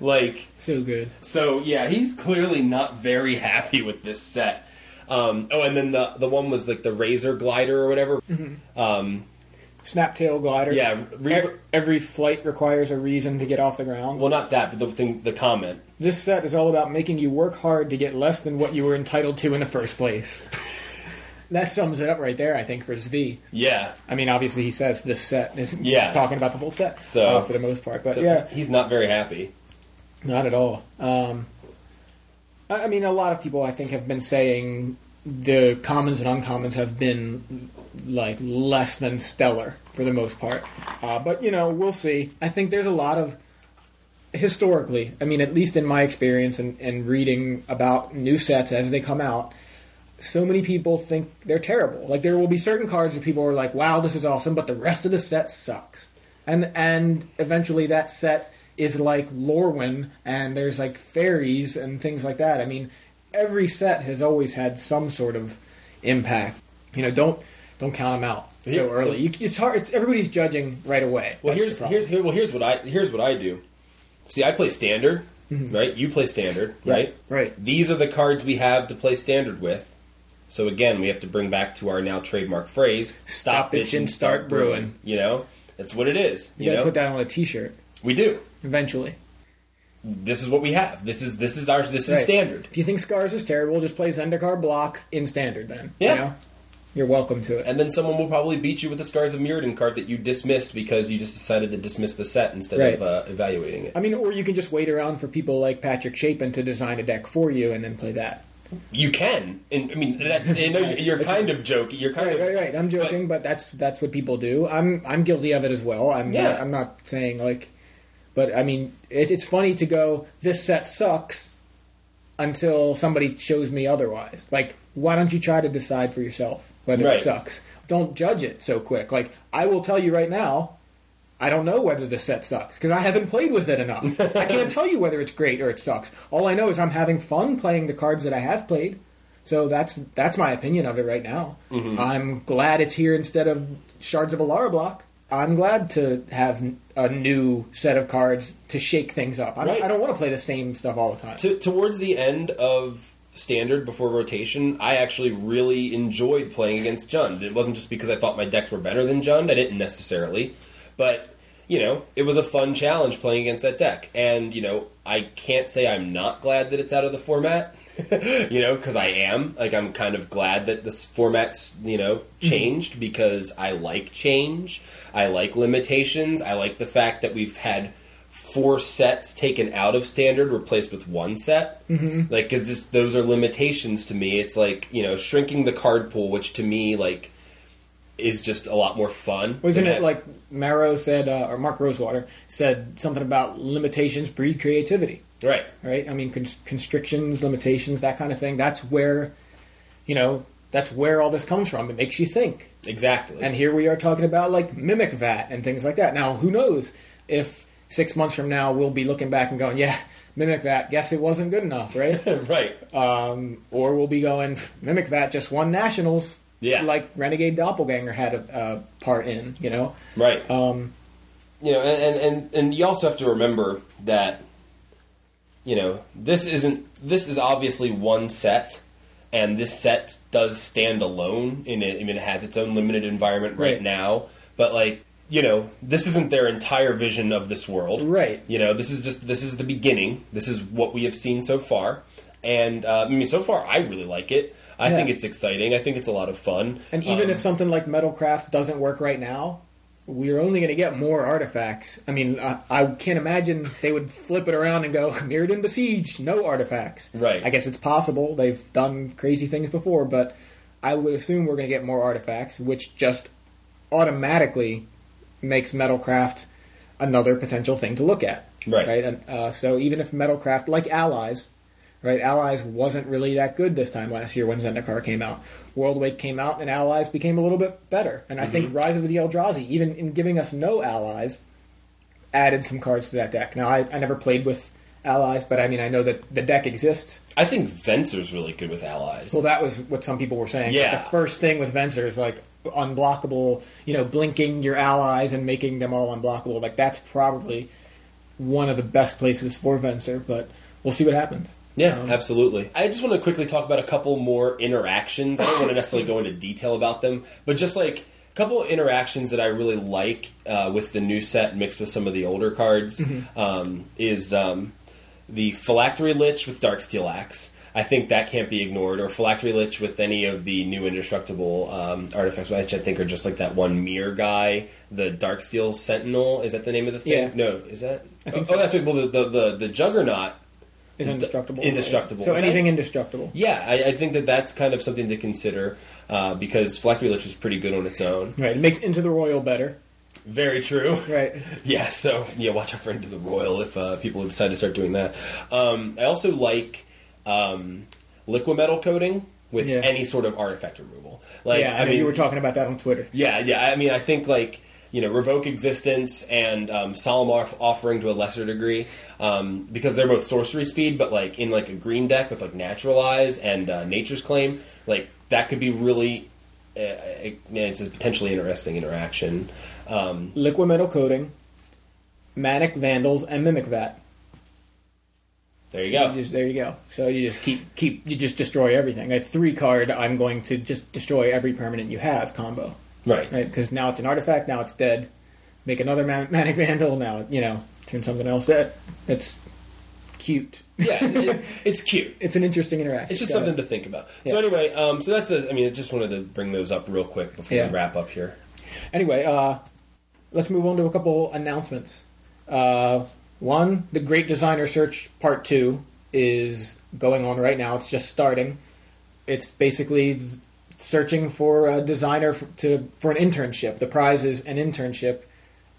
[0.00, 1.10] like so good.
[1.20, 4.66] so yeah, he's clearly not very happy with this set.
[5.10, 8.22] Um, oh, and then the the one was like the Razor Glider or whatever.
[8.76, 9.24] Um,
[9.84, 10.72] Snapsail glider.
[10.72, 14.20] yeah, re- Ev- Every flight requires a reason to get off the ground.
[14.20, 15.80] well, not that, but the thing, the comment.
[15.98, 18.84] This set is all about making you work hard to get less than what you
[18.84, 20.40] were entitled to in the first place.
[21.50, 23.38] that sums it up right there, I think, for Zvi.
[23.50, 26.04] Yeah, I mean, obviously, he says this set is Yeah.
[26.06, 28.04] he's talking about the whole set, So- uh, for the most part.
[28.04, 29.52] But so yeah, he's not very happy.
[30.24, 30.84] not at all.
[31.00, 31.46] Um,
[32.70, 36.74] I mean, a lot of people, I think, have been saying the commons and uncommons
[36.74, 37.70] have been
[38.06, 40.64] like less than stellar for the most part.
[41.02, 42.30] Uh, but you know, we'll see.
[42.40, 43.36] I think there's a lot of
[44.32, 45.12] historically.
[45.20, 49.00] I mean, at least in my experience and, and reading about new sets as they
[49.00, 49.52] come out.
[50.18, 52.06] So many people think they're terrible.
[52.06, 54.68] Like there will be certain cards that people are like, "Wow, this is awesome," but
[54.68, 56.10] the rest of the set sucks.
[56.46, 62.36] And and eventually that set is like Lorwyn, and there's like fairies and things like
[62.38, 62.60] that.
[62.60, 62.90] I mean,
[63.34, 65.56] every set has always had some sort of
[66.02, 66.60] impact.
[66.94, 67.40] You know, don't
[67.78, 69.18] don't count them out so Here- early.
[69.18, 69.76] You, it's hard.
[69.76, 71.36] It's, everybody's judging right away.
[71.42, 73.62] Well, That's here's here's here, well here's what I here's what I do.
[74.26, 75.74] See, I play standard, mm-hmm.
[75.74, 75.94] right?
[75.94, 77.16] You play standard, Yeah, right?
[77.28, 77.62] right.
[77.62, 79.88] These are the cards we have to play standard with.
[80.48, 84.48] So again, we have to bring back to our now trademark phrase: Stop bitchin', start
[84.48, 84.98] brewing.
[85.02, 86.52] You know, that's what it is.
[86.58, 88.38] You, You, gotta know, put that on a T-shirt we do.
[88.62, 89.14] eventually.
[90.04, 91.04] This is what we have.
[91.04, 92.66] This is this is our this is standard.
[92.70, 95.94] If you think Scars is terrible, just play Zendikar block in standard then.
[96.00, 96.14] Yeah.
[96.14, 96.34] You know?
[96.94, 97.66] You're welcome to it.
[97.66, 100.18] And then someone will probably beat you with the Scars of Mirrodin card that you
[100.18, 102.94] dismissed because you just decided to dismiss the set instead Right.
[102.94, 103.92] of uh, evaluating it.
[103.96, 106.98] I mean, or you can just wait around for people like Patrick Chapin to design
[107.00, 108.44] a deck for you and then play that.
[108.90, 111.98] You can, and I mean, that, know you're kind of joking.
[111.98, 112.76] You're kind Right, of right, right.
[112.76, 114.66] I'm joking, but, that's that's what people do.
[114.66, 116.10] I'm I'm guilty of it as well.
[116.10, 116.52] I'm Yeah.
[116.52, 117.68] not, I'm not saying like,
[118.34, 120.26] but I mean, it, it's funny to go.
[120.40, 121.50] This set sucks
[122.38, 124.48] until somebody shows me otherwise.
[124.50, 127.18] Like, why don't you try to decide for yourself whether Right.
[127.18, 127.60] it sucks?
[127.88, 129.12] Don't judge it so quick.
[129.12, 130.76] Like, I will tell you right now.
[131.40, 134.04] I don't know whether this set sucks because I haven't played with it enough.
[134.20, 136.12] I can't tell you whether it's great or it sucks.
[136.30, 139.00] All I know is I'm having fun playing the cards that I have played.
[139.44, 141.56] So that's that's my opinion of it right now.
[141.72, 141.98] Mm-hmm.
[141.98, 143.66] I'm glad it's here instead of
[143.98, 145.04] Shards of Alara block.
[145.32, 146.62] I'm glad to have
[146.94, 149.56] a new set of cards to shake things up.
[149.56, 149.82] I, Right.
[149.82, 151.36] I don't want to play the same stuff all the time.
[151.38, 157.40] to, towards the end of standard before rotation, I actually really enjoyed playing against Jund.
[157.42, 159.50] It wasn't just because I thought my decks were better than Jund.
[159.50, 160.54] I didn't necessarily,
[160.98, 161.34] but
[161.66, 164.10] you know, it was a fun challenge playing against that deck.
[164.14, 167.74] And you know, I can't say I'm not glad that it's out of the format.
[168.50, 172.22] you know, because I am like I'm kind of glad that this format's you know
[172.40, 174.82] changed because I like change.
[175.14, 176.42] I like limitations.
[176.42, 177.92] I like the fact that we've had
[178.30, 182.32] four sets taken out of standard replaced with one set mm-hmm.
[182.32, 186.30] like because those are limitations to me it's like you know shrinking the card pool
[186.30, 187.30] which to me like
[188.18, 191.80] is just a lot more fun Wasn't it ha- like Maro said, uh, or Mark
[191.80, 195.22] Rosewater said something about limitations breed creativity?
[195.42, 196.08] Right right?
[196.08, 198.56] I mean, constrictions, limitations, that kind of thing.
[198.56, 199.32] That's where,
[200.06, 201.90] you know, that's where all this comes from.
[201.90, 202.70] It makes you think.
[202.86, 206.14] exactly And here we are talking about like mimic vat and things like that.
[206.14, 206.92] Now, who knows
[207.28, 209.98] if six months from now we'll be looking back and going, yeah,
[210.36, 212.24] mimic vat, guess it wasn't good enough, right?
[212.48, 216.38] right um, or we'll be going, mimic vat just won nationals.
[216.60, 216.82] Yeah.
[216.82, 219.96] Like Renegade Doppelganger had a, a part in, you know?
[220.16, 220.92] right Um,
[221.60, 224.42] you know and, and and and you also have to remember that
[225.64, 228.80] you know this isn't this is obviously one set
[229.32, 232.00] and this set does stand alone in it.
[232.00, 233.82] I mean it has its own limited environment right, Right.
[233.82, 234.24] now
[234.56, 238.02] but like you know this isn't their entire vision of this world.
[238.02, 238.42] Right.
[238.48, 240.24] you know this is just this is the beginning.
[240.32, 242.02] This is what we have seen so far.
[242.44, 244.54] And uh, I mean so far I really like it.
[244.78, 244.96] I Yeah.
[244.96, 245.74] think it's exciting.
[245.74, 246.80] I think it's a lot of fun.
[246.90, 249.60] And even Um, if something like Metalcraft doesn't work right now,
[250.06, 252.00] we're only going to get more artifacts.
[252.08, 256.20] I mean, I, I can't imagine they would flip it around and go, Mirrodin besieged,
[256.20, 257.10] no artifacts.
[257.14, 257.44] Right.
[257.44, 258.34] I guess it's possible.
[258.34, 260.36] They've done crazy things before, but
[260.82, 263.28] I would assume we're going to get more artifacts, which just
[263.92, 264.86] automatically
[265.40, 266.46] makes Metalcraft
[266.98, 268.48] another potential thing to look at.
[268.66, 268.86] Right.
[268.86, 269.04] Right.
[269.04, 271.50] And, uh, so even if Metalcraft, like Allies,
[272.02, 275.40] right, Allies wasn't really that good this time last year when Zendikar came out.
[275.76, 278.24] Worldwake came out, and Allies became a little bit better.
[278.28, 278.76] And I think mm-hmm.
[278.76, 281.42] Rise of the Eldrazi, even in giving us no Allies,
[282.34, 283.56] added some cards to that deck.
[283.56, 284.70] Now, I, I never played with
[285.04, 287.20] Allies, but I mean, I know that the deck exists.
[287.36, 290.74] I think Venser's really good with allies Well, that was what some people were saying.
[290.74, 290.96] Yeah.
[290.96, 295.80] The first thing with Venser is like unblockable, you know, blinking your allies and making
[295.80, 296.62] them all unblockable.
[296.62, 297.68] Like, that's probably
[298.38, 300.48] one of the best places for Venser, but
[300.84, 301.54] we'll see what happens.
[301.76, 302.70] Yeah, Um, absolutely.
[302.74, 305.40] I just want to quickly talk about a couple more interactions.
[305.40, 308.62] I don't want to necessarily go into detail about them, but just like a couple
[308.62, 312.12] of interactions that I really like uh, with the new set mixed with some of
[312.14, 313.38] the older cards Mm-hmm.
[313.38, 314.72] um, is um,
[315.28, 317.50] the Phylactery Lich with Darksteel Axe.
[317.74, 321.70] I think that can't be ignored, or Phylactery Lich with any of the new indestructible
[321.72, 326.42] um, artifacts, which I think are just like that one mirror guy, the Darksteel Sentinel.
[326.42, 327.12] Is that the name of the thing?
[327.12, 327.30] Yeah.
[327.34, 328.04] No, is that?
[328.26, 328.56] I think oh, so.
[328.58, 328.84] that's right.
[328.84, 330.34] Well, the, the, the, the Juggernaut
[331.02, 331.62] Is indestructible.
[331.62, 332.24] Indestructible.
[332.24, 333.30] So anything indestructible.
[333.34, 335.76] yeah, I, I think that that's kind of something to consider
[336.08, 338.34] uh, because Phylactery Lich is pretty good on its own.
[338.38, 338.52] Right.
[338.56, 339.76] It makes Into the Roil better.
[340.26, 340.96] Very true.
[341.08, 341.42] Right.
[341.64, 344.74] Yeah, so yeah, watch out for Into the Roil if uh, people decide to start
[344.74, 345.14] doing that.
[345.50, 346.84] Um, I also like
[347.26, 347.86] um,
[348.26, 349.80] liquid metal coating with Yeah.
[349.84, 351.22] any sort of artifact removal.
[351.44, 353.06] Like, yeah, I, I mean, you were talking about that on Twitter.
[353.12, 353.70] yeah, yeah.
[353.70, 354.60] I mean, I think like
[354.92, 358.86] you know, revoke existence and um, solemn offering to a lesser degree
[359.18, 362.54] um, because they're both sorcery speed, but like in like a green deck with like
[362.54, 366.28] naturalize and uh, nature's claim, like that could be really.
[366.76, 366.80] Uh,
[367.22, 369.48] it- it's a potentially interesting interaction.
[369.88, 371.32] Um, Liquid metal coating,
[372.34, 373.98] Manic Vandals, and Mimic Vat.
[375.70, 376.14] there you You go.
[376.14, 376.76] just, there you go.
[376.88, 379.12] So you just keep keep you just destroy everything.
[379.12, 382.74] A three card, I'm going to just destroy every permanent you have combo,
[383.04, 383.30] Right.
[383.32, 383.44] right?
[383.46, 385.08] Because now it's an artifact, now it's dead.
[385.66, 388.46] Make another man- manic vandal, now you know turn something else.
[388.46, 388.76] That
[389.06, 389.38] that's
[390.18, 390.62] cute.
[390.78, 392.14] Yeah, it, it's cute.
[392.20, 393.10] It's an interesting interaction.
[393.10, 393.56] It's just Got something it.
[393.58, 394.08] to think about.
[394.26, 394.46] So Yeah.
[394.46, 397.04] anyway, um, so that's a, I mean, I just wanted to bring those up real
[397.04, 397.66] quick before Yeah.
[397.68, 398.36] we wrap up here.
[398.92, 399.58] Anyway, uh,
[400.32, 402.04] let's move on to a couple announcements.
[402.48, 403.04] Uh,
[403.40, 405.82] one, the Great Designer Search Part 2
[406.12, 407.74] is going on right now.
[407.76, 408.58] It's just starting.
[409.26, 410.20] It's basically
[410.82, 413.78] searching for a designer f to for an internship.
[413.78, 415.22] The prize is an internship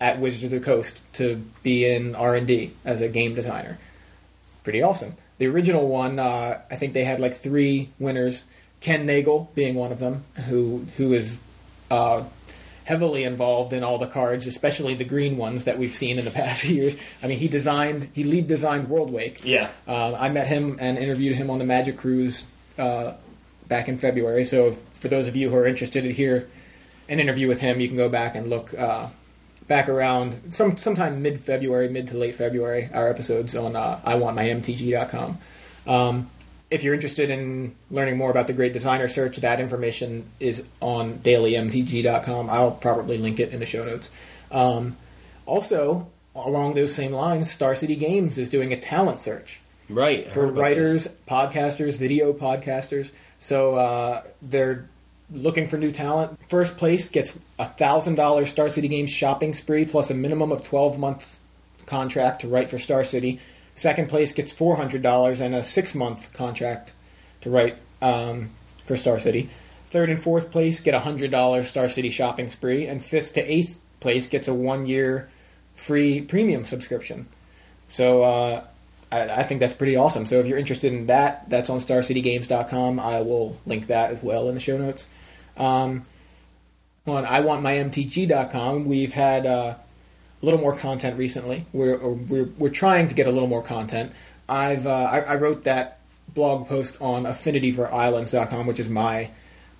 [0.01, 3.77] at Wizards of the Coast to be in R&D as a game designer.
[4.63, 5.15] Pretty awesome.
[5.37, 8.45] The original one, uh, I think they had like three winners.
[8.81, 11.39] Ken Nagle being one of them, who who is
[11.89, 12.23] uh,
[12.85, 16.31] heavily involved in all the cards, especially the green ones that we've seen in the
[16.41, 16.95] past years.
[17.21, 19.43] I mean, he designed, he lead designed Worldwake.
[19.43, 19.69] Yeah.
[19.87, 22.45] Uh, I met him and interviewed him on the Magic Cruise
[22.77, 23.13] uh,
[23.67, 24.45] back in February.
[24.45, 26.47] So, if, for those of you who are interested to hear
[27.09, 29.09] an interview with him, you can go back and look uh,
[29.67, 32.89] back around some sometime mid February, mid to late February.
[32.93, 35.37] Our episodes on uh, iwantmymtg.com.
[35.85, 36.29] Um,
[36.71, 41.15] if you're interested in learning more about the Great Designer Search, that information is on
[41.15, 42.49] dailymtg.com.
[42.49, 44.09] I'll probably link it in the show notes.
[44.51, 44.95] Um,
[45.45, 50.31] also, along those same lines, Star City Games is doing a talent search Right.
[50.31, 51.13] For writers, this.
[51.27, 53.11] podcasters, video podcasters.
[53.37, 54.87] So uh, they're
[55.33, 56.39] looking for new talent.
[56.47, 60.63] First place gets a thousand dollars Star City Games shopping spree plus a minimum of
[60.63, 61.39] twelve month
[61.85, 63.39] contract to write for Star City.
[63.75, 66.93] Second place gets four hundred dollars and a six month contract
[67.41, 68.51] to write um,
[68.85, 69.49] for Star City.
[69.87, 73.41] Third and fourth place get a hundred dollars Star City shopping spree, and fifth to
[73.41, 75.29] eighth place gets a one year
[75.75, 77.27] free premium subscription.
[77.87, 78.63] So uh,
[79.11, 80.25] I think that's pretty awesome.
[80.25, 82.99] So if you're interested in that, that's on StarCityGames.com.
[82.99, 85.07] I will link that as well in the show notes.
[85.57, 86.03] Um,
[87.05, 89.75] on IWantMyMTG.com, we've had uh,
[90.41, 91.65] a little more content recently.
[91.73, 94.13] We're, we're we're trying to get a little more content.
[94.47, 95.99] I've uh, I, I wrote that
[96.33, 99.29] blog post on AffinityForIslands.com, which is my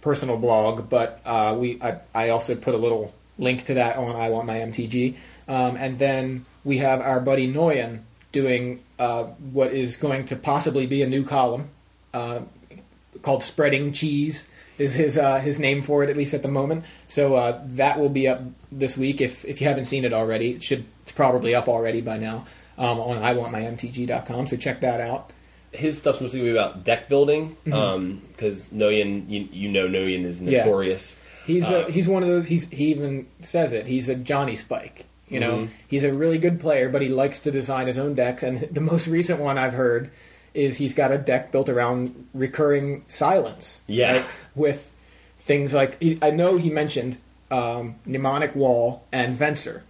[0.02, 4.16] personal blog, but uh, we I, I also put a little link to that on
[4.16, 5.16] I Want My MTG,
[5.48, 8.02] um, and then we have our buddy Noyan
[8.32, 11.70] doing uh, what is going to possibly be a new column
[12.14, 12.42] uh,
[13.22, 14.50] called Spreading Cheese.
[14.78, 16.86] Is his uh, his name for it at least at the moment?
[17.08, 19.22] So uh, that will be up this week.
[19.22, 22.46] If if you haven't seen it already, it should it's probably up already by now
[22.78, 24.48] um, on iwantmymtg.com.
[24.48, 25.32] So check that out.
[25.72, 30.40] His stuff's mostly gonna be about deck building, because Noyan, you, you know, Noyan is
[30.40, 30.50] Mm-hmm.
[30.50, 30.60] Yeah.
[30.66, 31.20] notorious.
[31.46, 32.46] He's Uh, a, he's one of those.
[32.48, 33.88] He's he even says it.
[33.88, 35.06] He's a Johnny Spike.
[35.30, 35.70] You know, Mhm.
[35.88, 38.44] he's a really good player, but he likes to design his own decks.
[38.44, 40.12] And the most recent one I've heard
[40.54, 43.82] is he's got a deck built around recurring silence.
[43.88, 44.18] Yeah.
[44.18, 44.26] right?
[44.56, 44.94] with
[45.40, 47.18] things like he, I know he mentioned
[47.52, 49.82] um, mnemonic wall and Venser.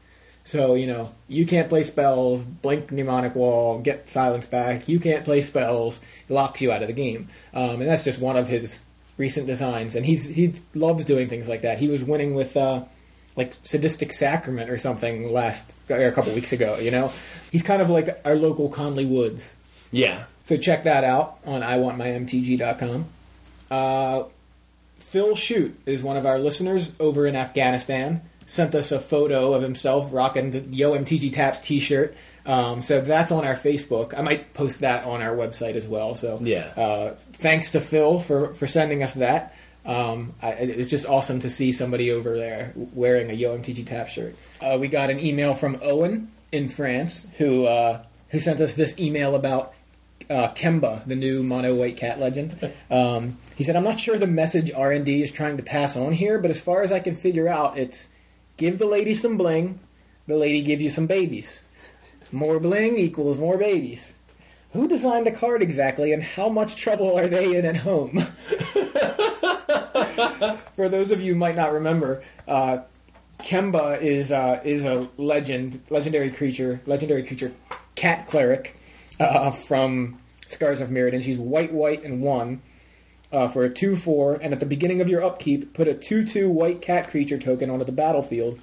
[0.46, 4.90] So you know you can't play spells, blink mnemonic wall, get silence back.
[4.90, 8.20] You can't play spells, it locks you out of the game, um, and that's just
[8.20, 8.84] one of his
[9.18, 9.96] recent designs.
[9.96, 11.78] And he's he loves doing things like that.
[11.78, 12.84] He was winning with uh,
[13.38, 16.78] like sadistic sacrament or something last or a couple weeks ago.
[16.78, 17.14] You know,
[17.50, 19.56] he's kind of like our local Conley Woods.
[19.92, 20.26] Yeah.
[20.46, 23.06] So check that out on iwantmymtg.com.
[23.72, 24.24] Uh,
[24.98, 28.22] Phil Shoot is one of our listeners over in Afghanistan.
[28.46, 32.16] Sent us a photo of himself rocking the Yo MTG Taps T-shirt.
[32.46, 34.14] Um, so that's on our Facebook.
[34.18, 36.14] I might post that on our website as well.
[36.16, 36.66] So Yeah.
[36.76, 39.56] uh, thanks to Phil for for sending us that.
[39.86, 44.08] Um, I, it's just awesome to see somebody over there wearing a Yo MTG Tap
[44.10, 44.36] shirt.
[44.62, 48.98] Uh, we got an email from Owen in France who uh, who sent us this
[49.00, 49.74] email about
[50.30, 52.72] uh, Kemba, the new mono white cat legend.
[52.90, 55.96] Um, he said, "I'm not sure the message R and D is trying to pass
[55.96, 58.10] on here, but as far as I can figure out, it's
[58.58, 59.80] give the lady some bling,
[60.28, 61.64] the lady gives you some babies.
[62.32, 64.16] More bling equals more babies.
[64.72, 68.26] Who designed the card exactly, and how much trouble are they in at home?"
[70.76, 72.80] For those of you might not remember, uh,
[73.40, 77.54] Kemba is uh, is a legend, legendary creature, legendary creature,
[77.96, 78.76] cat cleric
[79.24, 80.20] uh, from
[80.50, 81.24] Scars of Mirrodin.
[81.24, 82.62] She's white, white, and one
[83.32, 84.36] uh, for a two four.
[84.36, 87.70] And at the beginning of your upkeep, put a two two white cat creature token
[87.70, 88.60] onto the battlefield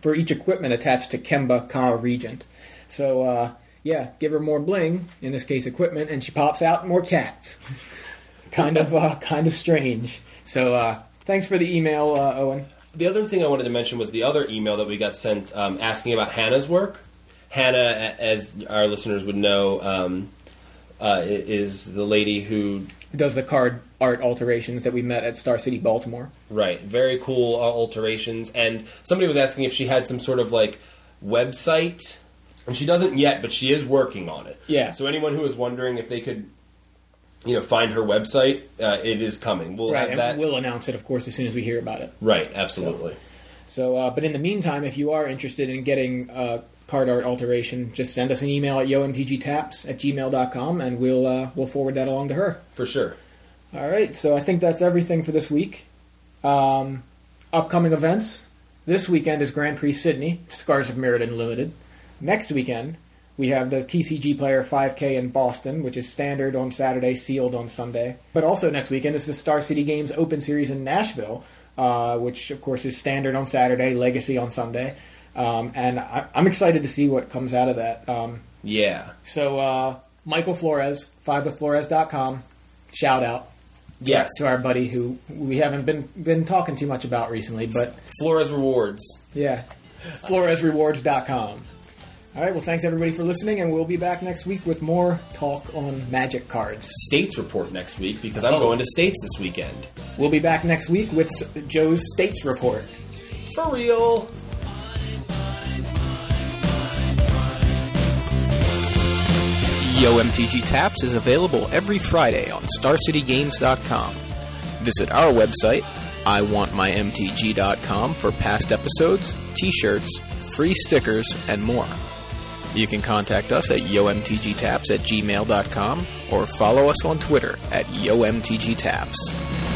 [0.00, 2.44] for each equipment attached to Kemba Kha Regent.
[2.86, 5.08] So uh, yeah, give her more bling.
[5.20, 7.56] In this case, equipment, and she pops out more cats.
[8.52, 10.20] kind of uh, kind of strange.
[10.44, 12.66] So uh, thanks for the email, uh, Owen.
[12.94, 15.54] The other thing I wanted to mention was the other email that we got sent
[15.54, 17.00] um, asking about Hannah's work.
[17.50, 20.28] Hannah, as our listeners would know, um,
[21.00, 25.58] uh, is the lady who, does the card art alterations that we met at Star
[25.58, 26.30] City, Baltimore?
[26.50, 28.50] right, very cool uh, alterations.
[28.50, 30.78] And somebody was asking if she had some sort of like
[31.24, 32.20] website
[32.66, 34.60] and she doesn't yet, but she is working on it.
[34.66, 34.92] Yeah.
[34.92, 36.50] So anyone who is wondering if they could,
[37.46, 39.76] you know, find her website, uh, it is coming.
[39.76, 40.36] We'll right, have and that.
[40.36, 42.12] we'll announce it, of course, as soon as we hear about it.
[42.20, 42.50] right.
[42.54, 43.16] Absolutely.
[43.64, 47.24] So, uh, but in the meantime, if you are interested in getting uh, card art
[47.24, 51.94] alteration, just send us an email at yomtgtaps at gmail.com and we'll uh, we'll forward
[51.94, 52.60] that along to her.
[52.74, 53.16] For sure.
[53.72, 55.84] All right, so I think that's everything for this week.
[56.42, 57.04] Um,
[57.52, 58.44] upcoming events.
[58.86, 61.72] This weekend is Grand Prix Sydney, Scars of Mirrodin Limited.
[62.22, 62.96] Next weekend,
[63.36, 67.68] we have the TCG Player 5K in Boston, which is standard on Saturday, sealed on
[67.68, 68.16] Sunday.
[68.32, 71.44] But also next weekend is the Star City Games Open Series in Nashville,
[71.76, 74.96] uh, which of course is standard on Saturday, Legacy on Sunday.
[75.38, 78.06] Um, and I, I'm excited to see what comes out of that.
[78.08, 79.10] Um, Yeah.
[79.22, 82.42] so, uh, Michael Flores, 5withflores.com,
[82.92, 83.48] shout out
[84.00, 84.28] Yes.
[84.38, 88.50] to our buddy who we haven't been been talking too much about recently, but Flores
[88.50, 89.02] rewards.
[89.34, 89.62] yeah,
[90.26, 91.62] floresrewards.com.
[92.36, 95.18] All right, well, thanks everybody for listening, and we'll be back next week with more
[95.32, 96.88] talk on magic cards.
[97.06, 98.60] States report next week because I'm Oh.
[98.60, 99.74] going to states this weekend.
[100.16, 101.30] We'll be back next week with
[101.68, 102.84] Joe's States Report.
[103.56, 104.28] For real.
[109.98, 114.14] Yo MTG Taps is available every Friday on StarCityGames.com.
[114.84, 115.82] Visit our website,
[116.22, 120.20] IWantMyMTG.com, for past episodes, t-shirts,
[120.54, 121.88] free stickers, and more.
[122.74, 129.67] You can contact us at YoMTGTaps at gmail.com or follow us on Twitter at YoMTGTaps.